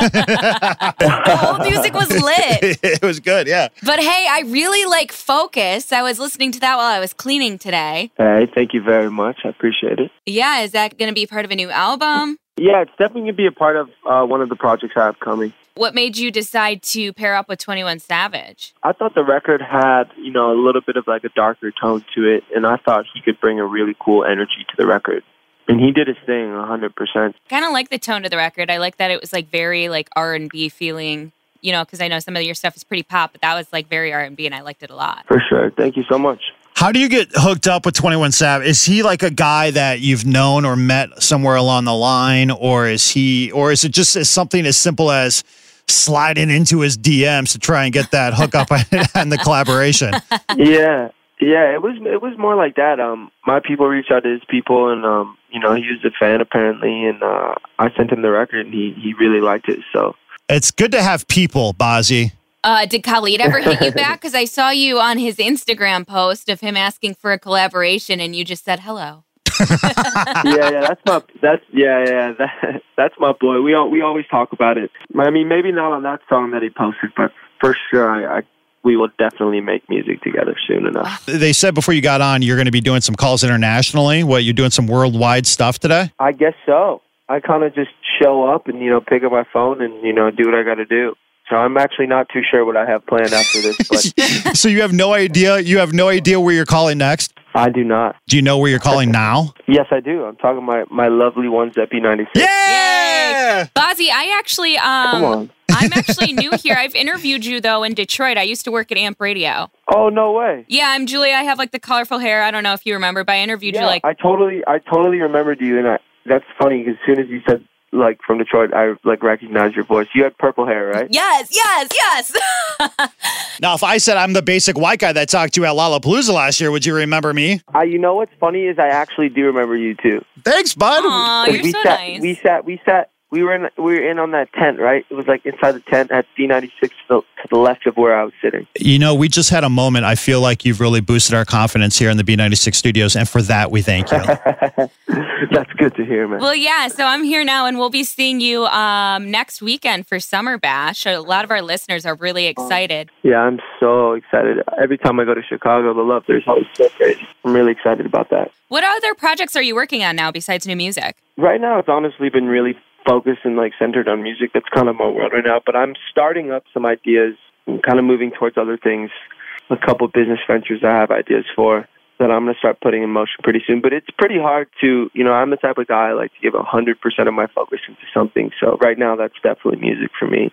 The 0.98 1.36
whole 1.36 1.58
music 1.58 1.94
was 1.94 2.10
lit. 2.10 2.78
it 2.82 3.02
was 3.02 3.20
good, 3.20 3.46
yeah. 3.46 3.68
But 3.84 4.00
hey, 4.00 4.26
I 4.30 4.42
really 4.46 4.84
like 4.84 5.12
Focus. 5.12 5.92
I 5.92 6.02
was 6.02 6.18
listening 6.18 6.52
to 6.52 6.60
that 6.60 6.76
while 6.76 6.86
I 6.86 7.00
was 7.00 7.12
cleaning 7.12 7.58
today. 7.58 8.10
Hey, 8.16 8.48
thank 8.54 8.74
you 8.74 8.82
very 8.82 9.10
much. 9.10 9.40
I 9.44 9.48
appreciate 9.48 9.98
it. 9.98 10.10
Yeah, 10.26 10.60
is 10.60 10.72
that 10.72 10.98
going 10.98 11.08
to 11.08 11.14
be 11.14 11.26
part 11.26 11.44
of 11.44 11.50
a 11.50 11.54
new 11.54 11.70
album? 11.70 12.38
Yeah, 12.58 12.82
it's 12.82 12.90
definitely 12.92 13.22
gonna 13.22 13.32
be 13.34 13.46
a 13.46 13.52
part 13.52 13.76
of 13.76 13.88
uh, 14.04 14.24
one 14.24 14.42
of 14.42 14.48
the 14.48 14.56
projects 14.56 14.94
I 14.96 15.06
have 15.06 15.20
coming. 15.20 15.52
What 15.78 15.94
made 15.94 16.16
you 16.16 16.32
decide 16.32 16.82
to 16.82 17.12
pair 17.12 17.36
up 17.36 17.48
with 17.48 17.60
21 17.60 18.00
Savage? 18.00 18.74
I 18.82 18.92
thought 18.92 19.14
the 19.14 19.22
record 19.22 19.62
had, 19.62 20.10
you 20.16 20.32
know, 20.32 20.50
a 20.50 20.58
little 20.60 20.80
bit 20.80 20.96
of 20.96 21.06
like 21.06 21.22
a 21.22 21.28
darker 21.28 21.70
tone 21.70 22.04
to 22.16 22.24
it, 22.26 22.42
and 22.52 22.66
I 22.66 22.78
thought 22.78 23.04
he 23.14 23.20
could 23.20 23.40
bring 23.40 23.60
a 23.60 23.64
really 23.64 23.94
cool 24.00 24.24
energy 24.24 24.66
to 24.70 24.74
the 24.76 24.88
record. 24.88 25.22
And 25.68 25.78
he 25.78 25.92
did 25.92 26.08
his 26.08 26.16
thing 26.26 26.48
100%. 26.48 27.34
Kind 27.48 27.64
of 27.64 27.70
like 27.70 27.90
the 27.90 27.98
tone 28.00 28.24
of 28.24 28.32
the 28.32 28.36
record. 28.36 28.72
I 28.72 28.78
like 28.78 28.96
that 28.96 29.12
it 29.12 29.20
was 29.20 29.32
like 29.32 29.52
very 29.52 29.88
like 29.88 30.08
R&B 30.16 30.68
feeling, 30.70 31.30
you 31.60 31.70
know, 31.70 31.84
because 31.84 32.00
I 32.00 32.08
know 32.08 32.18
some 32.18 32.34
of 32.34 32.42
your 32.42 32.56
stuff 32.56 32.74
is 32.74 32.82
pretty 32.82 33.04
pop, 33.04 33.30
but 33.30 33.42
that 33.42 33.54
was 33.54 33.72
like 33.72 33.88
very 33.88 34.12
R&B 34.12 34.46
and 34.46 34.56
I 34.56 34.62
liked 34.62 34.82
it 34.82 34.90
a 34.90 34.96
lot. 34.96 35.26
For 35.28 35.40
sure. 35.48 35.70
Thank 35.70 35.96
you 35.96 36.02
so 36.10 36.18
much. 36.18 36.40
How 36.74 36.90
do 36.90 36.98
you 36.98 37.08
get 37.08 37.28
hooked 37.34 37.68
up 37.68 37.86
with 37.86 37.94
21 37.94 38.32
Savage? 38.32 38.66
Is 38.66 38.84
he 38.84 39.04
like 39.04 39.22
a 39.22 39.30
guy 39.30 39.70
that 39.70 40.00
you've 40.00 40.26
known 40.26 40.64
or 40.64 40.74
met 40.74 41.22
somewhere 41.22 41.56
along 41.56 41.84
the 41.84 41.94
line 41.94 42.50
or 42.50 42.88
is 42.88 43.10
he 43.10 43.52
or 43.52 43.70
is 43.70 43.84
it 43.84 43.90
just 43.90 44.16
as 44.16 44.28
something 44.28 44.66
as 44.66 44.76
simple 44.76 45.12
as 45.12 45.44
sliding 45.90 46.50
into 46.50 46.80
his 46.80 46.96
DMs 46.96 47.52
to 47.52 47.58
try 47.58 47.84
and 47.84 47.92
get 47.92 48.10
that 48.10 48.34
hookup 48.34 48.70
and 49.14 49.32
the 49.32 49.38
collaboration? 49.38 50.12
yeah, 50.56 51.10
yeah. 51.40 51.74
It 51.74 51.82
was 51.82 51.96
it 52.00 52.22
was 52.22 52.36
more 52.38 52.54
like 52.54 52.76
that. 52.76 53.00
Um, 53.00 53.30
my 53.46 53.60
people 53.60 53.86
reached 53.86 54.10
out 54.10 54.22
to 54.24 54.30
his 54.30 54.42
people, 54.48 54.90
and 54.90 55.04
um, 55.04 55.36
you 55.50 55.60
know, 55.60 55.74
he 55.74 55.82
was 55.82 56.04
a 56.04 56.10
fan 56.18 56.40
apparently, 56.40 57.04
and 57.06 57.22
uh, 57.22 57.54
I 57.78 57.90
sent 57.96 58.12
him 58.12 58.22
the 58.22 58.30
record, 58.30 58.66
and 58.66 58.74
he 58.74 58.94
he 59.00 59.14
really 59.14 59.40
liked 59.40 59.68
it. 59.68 59.80
So 59.92 60.14
It's 60.48 60.70
good 60.70 60.92
to 60.92 61.02
have 61.02 61.26
people, 61.28 61.74
Bazzi. 61.74 62.32
Uh, 62.64 62.86
did 62.86 63.02
Khalid 63.02 63.40
ever 63.40 63.60
hit 63.60 63.80
you 63.80 63.92
back? 64.04 64.20
Because 64.20 64.34
I 64.34 64.44
saw 64.44 64.70
you 64.70 64.98
on 64.98 65.18
his 65.18 65.36
Instagram 65.36 66.06
post 66.06 66.48
of 66.48 66.60
him 66.60 66.76
asking 66.76 67.14
for 67.14 67.32
a 67.32 67.38
collaboration 67.38 68.20
and 68.20 68.34
you 68.34 68.44
just 68.44 68.64
said 68.64 68.80
hello. 68.80 69.24
Yeah, 69.60 70.70
yeah, 70.70 70.80
that's 70.80 71.00
my 71.06 71.22
that's 71.42 71.62
yeah, 71.72 72.04
yeah, 72.06 72.32
that, 72.38 72.82
that's 72.96 73.14
my 73.18 73.32
boy. 73.32 73.60
We 73.62 73.74
all 73.74 73.90
we 73.90 74.02
always 74.02 74.26
talk 74.30 74.52
about 74.52 74.78
it. 74.78 74.90
I 75.18 75.30
mean, 75.30 75.48
maybe 75.48 75.72
not 75.72 75.92
on 75.92 76.02
that 76.04 76.20
song 76.28 76.52
that 76.52 76.62
he 76.62 76.70
posted, 76.70 77.10
but 77.16 77.32
for 77.60 77.76
sure, 77.90 78.08
I, 78.08 78.38
I 78.38 78.42
we 78.84 78.96
will 78.96 79.10
definitely 79.18 79.60
make 79.60 79.88
music 79.88 80.22
together 80.22 80.56
soon 80.66 80.86
enough. 80.86 81.26
They 81.26 81.52
said 81.52 81.74
before 81.74 81.94
you 81.94 82.00
got 82.00 82.20
on 82.20 82.42
you're 82.42 82.56
going 82.56 82.66
to 82.66 82.72
be 82.72 82.80
doing 82.80 83.00
some 83.00 83.14
calls 83.14 83.44
internationally. 83.44 84.22
What, 84.24 84.44
you're 84.44 84.54
doing 84.54 84.70
some 84.70 84.86
worldwide 84.86 85.46
stuff 85.46 85.78
today? 85.78 86.12
I 86.18 86.32
guess 86.32 86.54
so. 86.64 87.02
I 87.28 87.40
kind 87.40 87.64
of 87.64 87.74
just 87.74 87.90
show 88.20 88.44
up 88.44 88.68
and 88.68 88.80
you 88.80 88.90
know 88.90 89.00
pick 89.00 89.22
up 89.22 89.32
my 89.32 89.44
phone 89.52 89.82
and 89.82 90.02
you 90.02 90.12
know 90.12 90.30
do 90.30 90.44
what 90.46 90.54
I 90.54 90.62
got 90.62 90.76
to 90.76 90.86
do. 90.86 91.14
So 91.50 91.56
I'm 91.56 91.76
actually 91.76 92.06
not 92.06 92.28
too 92.30 92.42
sure 92.48 92.64
what 92.64 92.76
I 92.76 92.86
have 92.86 93.06
planned 93.06 93.32
after 93.32 93.60
this, 93.62 93.76
but 93.88 94.56
so 94.56 94.68
you 94.68 94.82
have 94.82 94.92
no 94.92 95.12
idea 95.12 95.58
you 95.58 95.78
have 95.78 95.92
no 95.92 96.08
idea 96.08 96.40
where 96.40 96.54
you're 96.54 96.66
calling 96.66 96.98
next? 96.98 97.37
I 97.58 97.70
do 97.70 97.82
not. 97.82 98.14
Do 98.28 98.36
you 98.36 98.42
know 98.42 98.58
where 98.58 98.70
you're 98.70 98.78
calling 98.78 99.10
now? 99.10 99.52
Yes, 99.66 99.86
I 99.90 99.98
do. 100.00 100.24
I'm 100.24 100.36
talking 100.36 100.64
my 100.64 100.84
my 100.90 101.08
lovely 101.08 101.48
one 101.48 101.72
Zeppy 101.72 102.00
96. 102.00 102.38
Yeah! 102.38 103.66
Bazzi, 103.74 104.08
I 104.10 104.36
actually 104.38 104.76
Come 104.76 105.24
um 105.24 105.24
on. 105.24 105.50
I'm 105.70 105.92
actually 105.92 106.32
new 106.32 106.52
here. 106.56 106.76
I've 106.76 106.94
interviewed 106.94 107.44
you 107.44 107.60
though 107.60 107.82
in 107.82 107.94
Detroit. 107.94 108.38
I 108.38 108.42
used 108.42 108.64
to 108.64 108.70
work 108.70 108.92
at 108.92 108.98
Amp 108.98 109.20
Radio. 109.20 109.70
Oh 109.92 110.08
no 110.08 110.32
way. 110.32 110.64
Yeah, 110.68 110.90
I'm 110.90 111.06
Julie. 111.06 111.32
I 111.32 111.42
have 111.42 111.58
like 111.58 111.72
the 111.72 111.80
colorful 111.80 112.18
hair. 112.18 112.42
I 112.42 112.50
don't 112.50 112.62
know 112.62 112.74
if 112.74 112.86
you 112.86 112.94
remember, 112.94 113.24
but 113.24 113.32
I 113.32 113.40
interviewed 113.40 113.74
Yeah, 113.74 113.82
you 113.82 113.86
like 113.86 114.04
I 114.04 114.14
totally 114.14 114.62
I 114.66 114.78
totally 114.78 115.18
remembered 115.18 115.60
you, 115.60 115.78
and 115.78 115.88
I 115.88 115.98
that's 116.26 116.44
funny 116.60 116.84
because 116.84 116.94
as 117.00 117.06
soon 117.06 117.24
as 117.24 117.28
you 117.28 117.40
said 117.48 117.64
like 117.92 118.20
from 118.26 118.38
Detroit, 118.38 118.72
I 118.74 118.94
like 119.04 119.22
recognize 119.22 119.74
your 119.74 119.84
voice. 119.84 120.08
You 120.14 120.24
had 120.24 120.36
purple 120.38 120.66
hair, 120.66 120.88
right? 120.88 121.08
Yes, 121.10 121.48
yes, 121.50 121.88
yes. 121.92 122.32
Now, 123.60 123.74
if 123.74 123.82
I 123.82 123.98
said 123.98 124.16
I'm 124.16 124.34
the 124.34 124.42
basic 124.42 124.78
white 124.78 125.00
guy 125.00 125.12
that 125.12 125.28
talked 125.28 125.54
to 125.54 125.60
you 125.60 125.66
at 125.66 125.72
Lollapalooza 125.74 126.32
last 126.32 126.60
year, 126.60 126.70
would 126.70 126.86
you 126.86 126.94
remember 126.94 127.34
me? 127.34 127.60
Uh, 127.74 127.80
you 127.80 127.98
know 127.98 128.14
what's 128.14 128.32
funny 128.38 128.66
is 128.66 128.78
I 128.78 128.86
actually 128.86 129.30
do 129.30 129.46
remember 129.46 129.76
you 129.76 129.96
too. 129.96 130.24
Thanks, 130.44 130.74
bud. 130.76 131.02
Aw, 131.04 131.46
you're 131.46 131.62
we 131.64 131.72
so 131.72 131.82
sat, 131.82 131.98
nice. 131.98 132.20
We 132.20 132.34
sat 132.36 132.64
we 132.64 132.80
sat 132.84 133.10
we 133.30 133.42
were 133.42 133.54
in 133.54 133.68
we 133.76 133.94
were 133.94 134.10
in 134.10 134.18
on 134.18 134.30
that 134.30 134.52
tent, 134.52 134.78
right? 134.78 135.04
It 135.10 135.14
was 135.14 135.26
like 135.26 135.44
inside 135.44 135.72
the 135.72 135.80
tent 135.80 136.10
at 136.10 136.26
B96 136.38 136.90
to 137.08 137.24
the, 137.50 137.56
left 137.58 137.86
of 137.86 137.96
where 137.96 138.18
I 138.18 138.24
was 138.24 138.32
sitting. 138.40 138.66
You 138.78 138.98
know, 138.98 139.14
we 139.14 139.28
just 139.28 139.50
had 139.50 139.64
a 139.64 139.68
moment. 139.68 140.04
I 140.04 140.14
feel 140.14 140.40
like 140.40 140.64
you've 140.64 140.80
really 140.80 141.00
boosted 141.00 141.34
our 141.34 141.44
confidence 141.44 141.98
here 141.98 142.08
in 142.10 142.16
the 142.16 142.24
B96 142.24 142.74
studios. 142.74 143.16
And 143.16 143.28
for 143.28 143.42
that, 143.42 143.70
we 143.70 143.82
thank 143.82 144.10
you. 144.10 144.18
That's 145.52 145.72
good 145.74 145.94
to 145.96 146.04
hear, 146.04 146.26
man. 146.26 146.40
Well, 146.40 146.54
yeah. 146.54 146.88
So 146.88 147.04
I'm 147.04 147.24
here 147.24 147.44
now, 147.44 147.66
and 147.66 147.78
we'll 147.78 147.90
be 147.90 148.04
seeing 148.04 148.40
you 148.40 148.66
um, 148.66 149.30
next 149.30 149.60
weekend 149.60 150.06
for 150.06 150.20
Summer 150.20 150.58
Bash. 150.58 151.06
A 151.06 151.18
lot 151.18 151.44
of 151.44 151.50
our 151.50 151.62
listeners 151.62 152.06
are 152.06 152.14
really 152.14 152.46
excited. 152.46 153.10
Yeah, 153.22 153.38
I'm 153.38 153.60
so 153.78 154.12
excited. 154.12 154.58
Every 154.80 154.98
time 154.98 155.20
I 155.20 155.24
go 155.24 155.34
to 155.34 155.42
Chicago, 155.42 155.94
the 155.94 156.02
love 156.02 156.24
there's 156.26 156.44
always 156.46 156.66
so 156.74 156.88
great. 156.96 157.18
I'm 157.44 157.52
really 157.52 157.72
excited 157.72 158.06
about 158.06 158.30
that. 158.30 158.52
What 158.68 158.84
other 158.84 159.14
projects 159.14 159.56
are 159.56 159.62
you 159.62 159.74
working 159.74 160.02
on 160.04 160.16
now 160.16 160.30
besides 160.30 160.66
new 160.66 160.76
music? 160.76 161.16
Right 161.36 161.60
now, 161.60 161.78
it's 161.78 161.88
honestly 161.88 162.28
been 162.28 162.46
really 162.46 162.76
focused 163.08 163.40
and 163.44 163.56
like 163.56 163.72
centered 163.78 164.08
on 164.08 164.22
music. 164.22 164.50
That's 164.52 164.68
kind 164.68 164.88
of 164.88 164.96
my 164.96 165.08
world 165.08 165.32
right 165.32 165.44
now. 165.44 165.60
But 165.64 165.76
I'm 165.76 165.94
starting 166.10 166.50
up 166.50 166.64
some 166.74 166.84
ideas. 166.84 167.34
I'm 167.66 167.80
kind 167.80 167.98
of 167.98 168.04
moving 168.04 168.30
towards 168.30 168.58
other 168.58 168.76
things. 168.76 169.10
A 169.70 169.76
couple 169.76 170.08
business 170.08 170.40
ventures 170.46 170.80
I 170.84 170.90
have 170.90 171.10
ideas 171.10 171.44
for 171.54 171.88
that 172.18 172.30
I'm 172.30 172.44
going 172.44 172.54
to 172.54 172.58
start 172.58 172.80
putting 172.80 173.02
in 173.02 173.10
motion 173.10 173.36
pretty 173.42 173.62
soon. 173.66 173.80
But 173.80 173.92
it's 173.92 174.10
pretty 174.18 174.38
hard 174.38 174.68
to, 174.80 175.10
you 175.14 175.24
know, 175.24 175.32
I'm 175.32 175.50
the 175.50 175.56
type 175.56 175.78
of 175.78 175.86
guy 175.86 176.08
I 176.08 176.12
like 176.12 176.32
to 176.34 176.40
give 176.40 176.52
100% 176.52 177.28
of 177.28 177.34
my 177.34 177.46
focus 177.54 177.80
into 177.88 178.00
something. 178.12 178.50
So 178.60 178.76
right 178.80 178.98
now, 178.98 179.16
that's 179.16 179.34
definitely 179.42 179.80
music 179.80 180.10
for 180.18 180.26
me. 180.26 180.50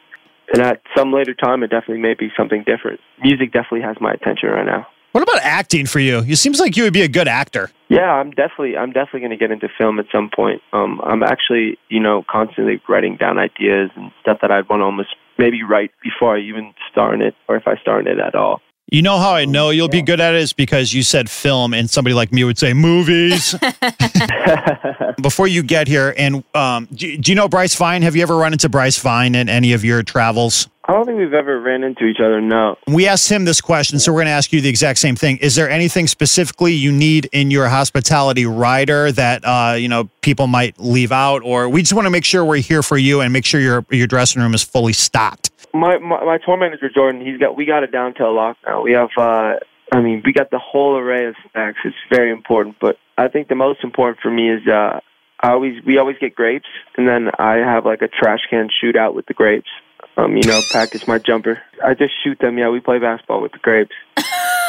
And 0.54 0.62
at 0.62 0.82
some 0.96 1.12
later 1.12 1.34
time, 1.34 1.64
it 1.64 1.72
definitely 1.72 2.02
may 2.02 2.14
be 2.14 2.30
something 2.38 2.64
different. 2.66 3.00
Music 3.22 3.52
definitely 3.52 3.82
has 3.82 3.98
my 4.00 4.14
attention 4.14 4.50
right 4.50 4.66
now. 4.66 4.86
What 5.16 5.24
about 5.24 5.44
acting 5.44 5.86
for 5.86 6.00
you? 6.02 6.26
It 6.28 6.36
seems 6.36 6.60
like 6.60 6.76
you 6.76 6.84
would 6.84 6.92
be 6.92 7.04
a 7.04 7.08
good 7.08 7.30
actor. 7.30 7.72
Yeah, 7.88 8.12
I'm 8.12 8.32
definitely 8.32 8.76
I'm 8.76 8.92
definitely 8.92 9.22
going 9.22 9.30
to 9.30 9.38
get 9.38 9.50
into 9.50 9.70
film 9.78 9.98
at 9.98 10.08
some 10.12 10.30
point. 10.30 10.62
Um, 10.74 11.00
I'm 11.06 11.24
actually 11.24 11.80
you 11.88 12.02
know 12.02 12.26
constantly 12.30 12.82
writing 12.90 13.16
down 13.16 13.40
ideas 13.40 13.92
and 13.96 14.12
stuff 14.20 14.40
that 14.42 14.52
I'd 14.52 14.68
want 14.68 14.82
to 14.82 14.84
almost 14.84 15.16
maybe 15.38 15.64
write 15.64 15.92
before 16.04 16.36
I 16.36 16.42
even 16.42 16.74
star 16.92 17.14
in 17.14 17.22
it, 17.22 17.34
or 17.48 17.56
if 17.56 17.64
I 17.66 17.78
star 17.78 18.02
in 18.02 18.08
it 18.08 18.20
at 18.20 18.36
all. 18.36 18.60
You 18.92 19.02
know 19.02 19.18
how 19.18 19.34
I 19.34 19.46
know 19.46 19.72
you'll 19.72 19.88
be 19.88 20.04
good 20.04 20.20
at 20.20 20.36
it 20.36 20.42
is 20.42 20.54
because 20.54 20.94
you 20.94 21.02
said 21.02 21.28
film, 21.28 21.74
and 21.74 21.90
somebody 21.90 22.14
like 22.14 22.32
me 22.32 22.44
would 22.44 22.60
say 22.60 22.74
movies. 22.74 23.56
Before 25.22 25.48
you 25.48 25.64
get 25.64 25.88
here, 25.88 26.14
and 26.18 26.44
um, 26.54 26.88
do, 26.94 27.18
do 27.18 27.32
you 27.32 27.36
know 27.36 27.50
Bryce 27.50 27.74
Vine? 27.74 28.04
Have 28.04 28.16
you 28.16 28.22
ever 28.22 28.38
run 28.38 28.54
into 28.54 28.70
Bryce 28.70 29.00
Vine 29.00 29.34
in 29.34 29.50
any 29.50 29.74
of 29.74 29.84
your 29.84 30.04
travels? 30.04 30.68
I 30.88 30.94
don't 30.94 31.06
think 31.06 31.18
we've 31.18 31.34
ever 31.34 31.60
ran 31.60 31.84
into 31.84 32.06
each 32.06 32.20
other. 32.20 32.40
No. 32.42 32.78
We 32.88 33.08
asked 33.08 33.32
him 33.32 33.46
this 33.46 33.60
question, 33.60 33.98
so 33.98 34.12
we're 34.12 34.20
going 34.20 34.28
to 34.28 34.34
ask 34.34 34.54
you 34.54 34.62
the 34.62 34.70
exact 34.70 35.00
same 35.00 35.16
thing. 35.16 35.38
Is 35.38 35.56
there 35.56 35.68
anything 35.68 36.06
specifically 36.06 36.74
you 36.74 36.92
need 36.92 37.28
in 37.34 37.50
your 37.50 37.68
hospitality 37.68 38.46
rider 38.46 39.12
that 39.14 39.44
uh, 39.44 39.74
you 39.74 39.88
know 39.88 40.10
people 40.22 40.46
might 40.46 40.80
leave 40.80 41.12
out, 41.12 41.42
or 41.44 41.68
we 41.70 41.82
just 41.82 41.94
want 41.94 42.06
to 42.06 42.12
make 42.12 42.24
sure 42.26 42.46
we're 42.46 42.58
here 42.58 42.84
for 42.84 43.00
you 43.00 43.22
and 43.22 43.34
make 43.34 43.46
sure 43.46 43.60
your 43.60 43.84
your 43.90 44.06
dressing 44.06 44.44
room 44.44 44.54
is 44.54 44.62
fully 44.62 44.94
stocked? 44.94 45.50
My, 45.76 45.98
my 45.98 46.24
my 46.24 46.38
tour 46.38 46.58
manager 46.58 46.90
Jordan, 46.90 47.26
he's 47.26 47.38
got 47.38 47.56
we 47.56 47.66
got 47.66 47.84
it 47.84 47.92
down 47.92 48.14
to 48.16 48.24
a 48.24 48.32
lock 48.32 48.58
now. 48.66 48.82
We 48.82 48.94
have, 48.94 49.10
uh, 49.18 49.56
I 49.92 50.02
mean, 50.02 50.24
we 50.26 50.32
got 50.32 50.50
the 50.50 50.60
whole 50.60 50.98
array 50.98 51.26
of 51.26 51.36
snacks. 51.52 51.80
It's 51.84 51.96
very 52.10 52.32
important, 52.32 52.78
but 52.80 52.98
I 53.18 53.28
think 53.28 53.50
the 53.50 53.56
most 53.56 53.84
important 53.84 54.20
for 54.22 54.32
me 54.32 54.50
is 54.50 54.66
uh, 54.68 55.00
I 55.42 55.52
always 55.52 55.84
we 55.86 55.98
always 55.98 56.18
get 56.20 56.34
grapes, 56.34 56.68
and 56.98 57.08
then 57.08 57.30
I 57.38 57.56
have 57.58 57.86
like 57.86 58.02
a 58.02 58.08
trash 58.08 58.40
can 58.50 58.70
shootout 58.70 59.14
with 59.14 59.26
the 59.26 59.34
grapes. 59.34 59.70
Um, 60.18 60.38
you 60.38 60.44
know, 60.44 60.62
practice 60.72 61.08
my 61.08 61.20
jumper. 61.20 61.62
I 61.84 61.94
just 61.94 62.14
shoot 62.24 62.40
them. 62.40 62.58
Yeah, 62.58 62.70
we 62.70 62.80
play 62.80 63.00
basketball 63.00 63.42
with 63.42 63.52
the 63.52 63.60
grapes. 63.60 63.96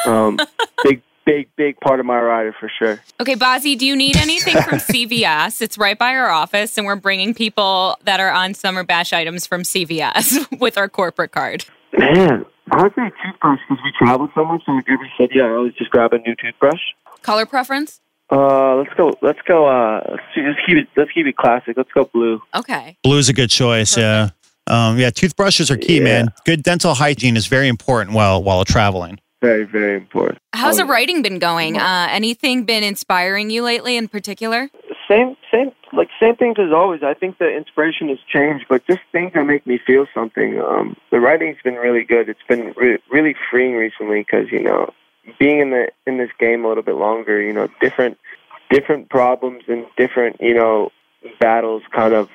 Um, 0.07 0.39
big, 0.83 1.03
big, 1.27 1.49
big 1.57 1.79
part 1.81 2.01
of 2.01 2.07
my 2.07 2.19
rider 2.19 2.55
for 2.59 2.71
sure. 2.79 3.01
Okay, 3.21 3.35
Bazzi, 3.35 3.77
do 3.77 3.85
you 3.85 3.95
need 3.97 4.17
anything 4.17 4.55
from 4.63 4.79
CVS? 4.79 5.61
It's 5.61 5.77
right 5.77 5.99
by 5.99 6.15
our 6.15 6.31
office, 6.31 6.79
and 6.79 6.87
we're 6.87 6.97
bringing 6.97 7.35
people 7.35 7.99
that 8.05 8.21
are 8.21 8.31
on 8.31 8.55
Summer 8.55 8.85
Bash 8.85 9.13
items 9.13 9.47
from 9.47 9.63
CVS 9.63 10.59
with 10.61 10.79
our 10.79 10.89
corporate 10.89 11.33
card. 11.33 11.65
Man, 11.99 12.47
I 12.71 12.83
would 12.83 12.95
say 12.95 13.03
a 13.03 13.11
toothbrush 13.31 13.59
because 13.69 13.83
we 13.85 13.93
traveled 13.99 14.31
so 14.35 14.45
much. 14.45 14.63
So 14.65 14.73
like 14.73 14.87
every 14.89 15.13
city, 15.19 15.41
I 15.43 15.49
always 15.51 15.75
just 15.75 15.91
grab 15.91 16.13
a 16.13 16.19
new 16.19 16.35
toothbrush. 16.41 16.81
Color 17.23 17.47
preference? 17.47 18.01
Uh, 18.31 18.77
let's 18.77 18.93
go. 18.97 19.13
Let's 19.23 19.39
go. 19.47 19.67
Uh, 19.67 20.01
let's 20.11 20.23
just 20.35 20.59
keep 20.67 20.77
it. 20.79 20.89
Let's 20.97 21.11
keep 21.13 21.27
it 21.27 21.37
classic. 21.37 21.77
Let's 21.77 21.91
go 21.93 22.05
blue. 22.07 22.41
Okay. 22.55 22.97
Blue's 23.03 23.29
a 23.29 23.33
good 23.33 23.51
choice. 23.51 23.97
Yeah. 23.97 24.31
Um, 24.69 24.99
yeah, 24.99 25.11
toothbrushes 25.11 25.71
are 25.71 25.77
key, 25.77 25.99
Yeah. 25.99 26.05
man. 26.05 26.29
Good 26.45 26.65
dental 26.65 26.95
hygiene 26.95 27.37
is 27.37 27.47
very 27.47 27.69
important 27.69 28.15
while 28.17 28.43
while 28.43 28.65
traveling. 28.65 29.21
Very, 29.43 29.65
very 29.65 29.97
important. 29.97 30.39
How's 30.55 30.79
the 30.79 30.87
writing 30.87 31.21
been 31.21 31.39
going? 31.39 31.77
Uh, 31.77 32.09
anything 32.11 32.65
been 32.65 32.83
inspiring 32.83 33.51
you 33.51 33.63
lately 33.63 33.97
in 33.97 34.09
particular? 34.09 34.71
Same, 35.07 35.37
same, 35.53 35.73
like 35.93 36.09
same 36.19 36.37
things 36.37 36.57
as 36.59 36.73
always. 36.73 37.03
I 37.03 37.15
think 37.15 37.39
the 37.39 37.55
inspiration 37.55 38.09
has 38.09 38.19
changed, 38.33 38.65
but 38.69 38.87
just 38.87 39.01
things 39.13 39.33
that 39.35 39.45
make 39.45 39.67
me 39.67 39.79
feel 39.87 40.07
something. 40.15 40.59
Um, 40.61 40.97
the 41.11 41.21
writing's 41.21 41.59
been 41.63 41.75
really 41.75 42.03
good. 42.03 42.29
It's 42.29 42.41
been 42.49 42.73
re- 42.77 42.99
really 43.11 43.37
freeing 43.51 43.75
recently 43.75 44.21
because 44.21 44.51
you 44.51 44.63
know, 44.63 44.93
being 45.39 45.61
in 45.61 45.71
the 45.71 45.89
in 46.07 46.17
this 46.17 46.31
game 46.41 46.65
a 46.65 46.69
little 46.69 46.83
bit 46.83 46.97
longer, 46.97 47.41
you 47.41 47.53
know, 47.53 47.69
different 47.81 48.19
different 48.71 49.11
problems 49.11 49.65
and 49.69 49.87
different 49.97 50.37
you 50.41 50.55
know 50.55 50.91
battles 51.39 51.83
kind 51.95 52.15
of 52.15 52.29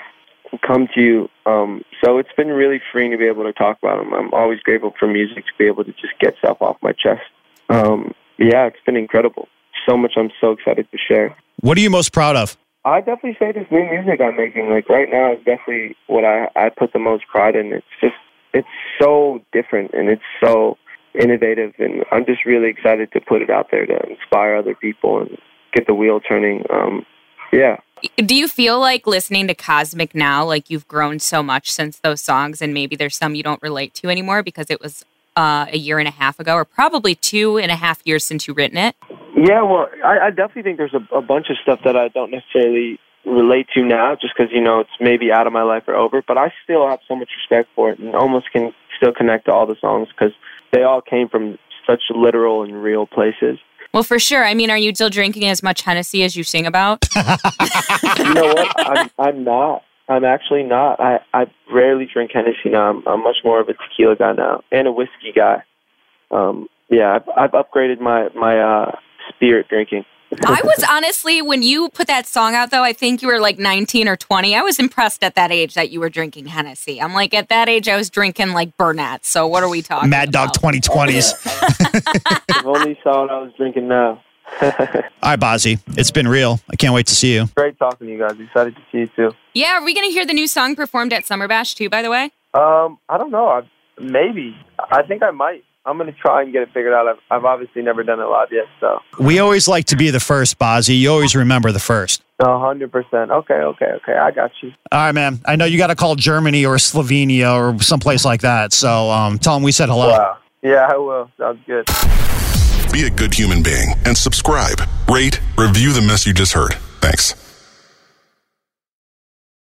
come 0.59 0.87
to 0.95 1.01
you. 1.01 1.29
Um, 1.45 1.83
so 2.03 2.17
it's 2.17 2.31
been 2.35 2.49
really 2.49 2.81
freeing 2.91 3.11
to 3.11 3.17
be 3.17 3.25
able 3.25 3.43
to 3.43 3.53
talk 3.53 3.77
about 3.81 4.03
them. 4.03 4.13
I'm 4.13 4.33
always 4.33 4.59
grateful 4.59 4.93
for 4.99 5.07
music 5.07 5.45
to 5.45 5.51
be 5.57 5.65
able 5.65 5.83
to 5.83 5.91
just 5.93 6.13
get 6.19 6.35
stuff 6.37 6.57
off 6.61 6.77
my 6.81 6.91
chest. 6.91 7.21
Um, 7.69 8.13
yeah, 8.37 8.67
it's 8.67 8.83
been 8.85 8.97
incredible. 8.97 9.47
So 9.87 9.97
much 9.97 10.13
I'm 10.17 10.31
so 10.39 10.51
excited 10.51 10.87
to 10.91 10.97
share. 10.97 11.35
What 11.61 11.77
are 11.77 11.81
you 11.81 11.89
most 11.89 12.11
proud 12.13 12.35
of? 12.35 12.57
I 12.83 12.99
definitely 12.99 13.37
say 13.39 13.51
this 13.51 13.67
new 13.69 13.87
music 13.89 14.19
I'm 14.21 14.35
making, 14.35 14.69
like 14.69 14.89
right 14.89 15.07
now, 15.09 15.33
is 15.33 15.39
definitely 15.39 15.95
what 16.07 16.25
I, 16.25 16.49
I 16.55 16.69
put 16.69 16.93
the 16.93 16.99
most 16.99 17.27
pride 17.27 17.55
in. 17.55 17.71
It's 17.73 17.85
just, 18.01 18.15
it's 18.53 18.67
so 18.99 19.39
different 19.51 19.91
and 19.93 20.09
it's 20.09 20.23
so 20.43 20.77
innovative, 21.13 21.73
and 21.77 22.03
I'm 22.11 22.25
just 22.25 22.45
really 22.45 22.69
excited 22.69 23.11
to 23.11 23.21
put 23.21 23.41
it 23.41 23.49
out 23.49 23.67
there 23.69 23.85
to 23.85 23.99
inspire 24.09 24.55
other 24.55 24.73
people 24.73 25.21
and 25.21 25.37
get 25.73 25.85
the 25.85 25.93
wheel 25.93 26.19
turning. 26.19 26.63
Um, 26.73 27.05
yeah, 27.53 27.77
Do 28.17 28.35
you 28.35 28.47
feel 28.47 28.79
like 28.79 29.05
listening 29.05 29.47
to 29.47 29.55
Cosmic 29.55 30.15
now, 30.15 30.43
like 30.45 30.69
you've 30.69 30.87
grown 30.87 31.19
so 31.19 31.43
much 31.43 31.71
since 31.71 31.99
those 31.99 32.21
songs, 32.21 32.61
and 32.61 32.73
maybe 32.73 32.95
there's 32.95 33.17
some 33.17 33.35
you 33.35 33.43
don't 33.43 33.61
relate 33.61 33.93
to 33.95 34.09
anymore 34.09 34.43
because 34.43 34.69
it 34.69 34.81
was 34.81 35.05
uh, 35.35 35.65
a 35.69 35.77
year 35.77 35.99
and 35.99 36.07
a 36.07 36.11
half 36.11 36.39
ago, 36.39 36.55
or 36.55 36.65
probably 36.65 37.15
two 37.15 37.57
and 37.57 37.71
a 37.71 37.75
half 37.75 38.01
years 38.05 38.23
since 38.23 38.47
you 38.47 38.53
written 38.53 38.77
it? 38.77 38.95
Yeah, 39.35 39.61
well, 39.63 39.89
I, 40.03 40.19
I 40.19 40.29
definitely 40.29 40.63
think 40.63 40.77
there's 40.77 40.93
a, 40.93 41.15
a 41.15 41.21
bunch 41.21 41.49
of 41.49 41.57
stuff 41.61 41.79
that 41.85 41.95
I 41.95 42.09
don't 42.09 42.31
necessarily 42.31 42.99
relate 43.25 43.67
to 43.75 43.83
now, 43.83 44.15
just 44.15 44.33
because 44.35 44.51
you 44.51 44.61
know 44.61 44.79
it's 44.79 44.89
maybe 44.99 45.31
out 45.31 45.47
of 45.47 45.53
my 45.53 45.63
life 45.63 45.83
or 45.87 45.95
over. 45.95 46.21
But 46.21 46.37
I 46.37 46.53
still 46.63 46.87
have 46.87 46.99
so 47.07 47.15
much 47.15 47.29
respect 47.37 47.69
for 47.75 47.91
it, 47.91 47.99
and 47.99 48.15
almost 48.15 48.51
can 48.51 48.73
still 48.97 49.13
connect 49.13 49.45
to 49.45 49.53
all 49.53 49.65
the 49.65 49.75
songs 49.79 50.09
because 50.09 50.33
they 50.71 50.83
all 50.83 51.01
came 51.01 51.29
from 51.29 51.57
such 51.85 52.01
literal 52.13 52.63
and 52.63 52.81
real 52.81 53.05
places. 53.05 53.59
Well, 53.93 54.03
for 54.03 54.19
sure. 54.19 54.43
I 54.43 54.53
mean, 54.53 54.69
are 54.69 54.77
you 54.77 54.93
still 54.95 55.09
drinking 55.09 55.45
as 55.45 55.61
much 55.61 55.81
Hennessy 55.81 56.23
as 56.23 56.35
you 56.35 56.43
sing 56.43 56.65
about? 56.65 57.05
you 57.15 58.33
know 58.33 58.47
what? 58.47 58.73
I'm, 58.77 59.09
I'm 59.19 59.43
not. 59.43 59.83
I'm 60.07 60.25
actually 60.25 60.63
not. 60.63 60.99
I, 60.99 61.19
I 61.33 61.45
rarely 61.71 62.07
drink 62.11 62.31
Hennessy 62.33 62.69
now. 62.69 62.89
I'm, 62.89 63.07
I'm 63.07 63.23
much 63.23 63.37
more 63.43 63.59
of 63.59 63.69
a 63.69 63.73
tequila 63.73 64.15
guy 64.15 64.33
now 64.33 64.61
and 64.71 64.87
a 64.87 64.91
whiskey 64.91 65.31
guy. 65.35 65.63
Um, 66.31 66.67
yeah, 66.89 67.15
I've, 67.15 67.29
I've 67.37 67.51
upgraded 67.51 68.01
my 68.01 68.27
my 68.35 68.59
uh, 68.59 68.91
spirit 69.29 69.67
drinking. 69.69 70.05
I 70.45 70.61
was 70.63 70.83
honestly, 70.89 71.41
when 71.41 71.61
you 71.61 71.89
put 71.89 72.07
that 72.07 72.25
song 72.25 72.55
out, 72.55 72.71
though, 72.71 72.83
I 72.83 72.93
think 72.93 73.21
you 73.21 73.27
were 73.27 73.39
like 73.39 73.59
19 73.59 74.07
or 74.07 74.15
20. 74.15 74.55
I 74.55 74.61
was 74.61 74.79
impressed 74.79 75.23
at 75.23 75.35
that 75.35 75.51
age 75.51 75.73
that 75.73 75.91
you 75.91 75.99
were 75.99 76.09
drinking 76.09 76.47
Hennessy. 76.47 77.01
I'm 77.01 77.13
like, 77.13 77.33
at 77.33 77.49
that 77.49 77.67
age, 77.67 77.89
I 77.89 77.97
was 77.97 78.09
drinking 78.09 78.53
like 78.53 78.75
Burnett. 78.77 79.25
So 79.25 79.45
what 79.45 79.63
are 79.63 79.69
we 79.69 79.81
talking 79.81 80.09
Mad 80.09 80.31
Dog 80.31 80.51
2020s. 80.53 81.33
I've 82.55 82.65
only 82.65 82.97
saw 83.03 83.21
what 83.21 83.29
I 83.29 83.39
was 83.39 83.51
drinking 83.57 83.87
now. 83.87 84.23
All 84.61 84.69
right, 85.23 85.39
Bazzi, 85.39 85.79
it's 85.97 86.11
been 86.11 86.27
real. 86.27 86.59
I 86.69 86.75
can't 86.75 86.93
wait 86.93 87.07
to 87.07 87.15
see 87.15 87.33
you. 87.33 87.45
Great 87.55 87.77
talking 87.79 88.07
to 88.07 88.13
you 88.13 88.19
guys. 88.19 88.37
Excited 88.39 88.75
to 88.75 88.81
see 88.91 88.99
you 88.99 89.07
too. 89.07 89.31
Yeah, 89.53 89.79
are 89.79 89.83
we 89.83 89.93
going 89.93 90.07
to 90.07 90.13
hear 90.13 90.25
the 90.25 90.33
new 90.33 90.47
song 90.47 90.75
performed 90.75 91.13
at 91.13 91.25
Summer 91.25 91.47
Bash 91.47 91.75
too, 91.75 91.89
by 91.89 92.01
the 92.01 92.09
way? 92.09 92.31
Um, 92.53 92.99
I 93.07 93.17
don't 93.17 93.31
know. 93.31 93.47
I, 93.47 93.61
maybe. 93.99 94.55
I 94.91 95.03
think 95.03 95.23
I 95.23 95.31
might. 95.31 95.63
I'm 95.85 95.97
gonna 95.97 96.11
try 96.11 96.43
and 96.43 96.53
get 96.53 96.61
it 96.61 96.69
figured 96.73 96.93
out. 96.93 97.07
I've, 97.07 97.19
I've 97.31 97.45
obviously 97.45 97.81
never 97.81 98.03
done 98.03 98.19
it 98.19 98.25
live 98.25 98.49
yet, 98.51 98.65
so. 98.79 98.99
We 99.19 99.39
always 99.39 99.67
like 99.67 99.85
to 99.85 99.95
be 99.95 100.11
the 100.11 100.19
first, 100.19 100.59
Bazzi. 100.59 100.99
You 100.99 101.11
always 101.11 101.35
remember 101.35 101.71
the 101.71 101.79
first. 101.79 102.21
A 102.39 102.59
hundred 102.59 102.91
percent. 102.91 103.31
Okay, 103.31 103.55
okay, 103.55 103.85
okay. 103.85 104.13
I 104.13 104.31
got 104.31 104.51
you. 104.61 104.71
All 104.91 104.99
right, 104.99 105.11
man. 105.11 105.41
I 105.45 105.55
know 105.55 105.65
you 105.65 105.77
got 105.77 105.87
to 105.87 105.95
call 105.95 106.15
Germany 106.15 106.65
or 106.65 106.75
Slovenia 106.75 107.55
or 107.55 107.81
someplace 107.81 108.25
like 108.25 108.41
that. 108.41 108.73
So 108.73 109.09
um, 109.09 109.39
tell 109.39 109.55
them 109.55 109.63
we 109.63 109.71
said 109.71 109.89
hello. 109.89 110.09
Wow. 110.09 110.37
Yeah, 110.61 110.87
I 110.91 110.97
will. 110.97 111.31
Sounds 111.39 111.59
good. 111.65 111.87
Be 112.91 113.07
a 113.07 113.09
good 113.09 113.33
human 113.33 113.63
being 113.63 113.93
and 114.05 114.17
subscribe, 114.17 114.81
rate, 115.09 115.39
review 115.57 115.93
the 115.93 116.01
mess 116.01 116.27
you 116.27 116.33
just 116.33 116.53
heard. 116.53 116.73
Thanks. 116.99 117.33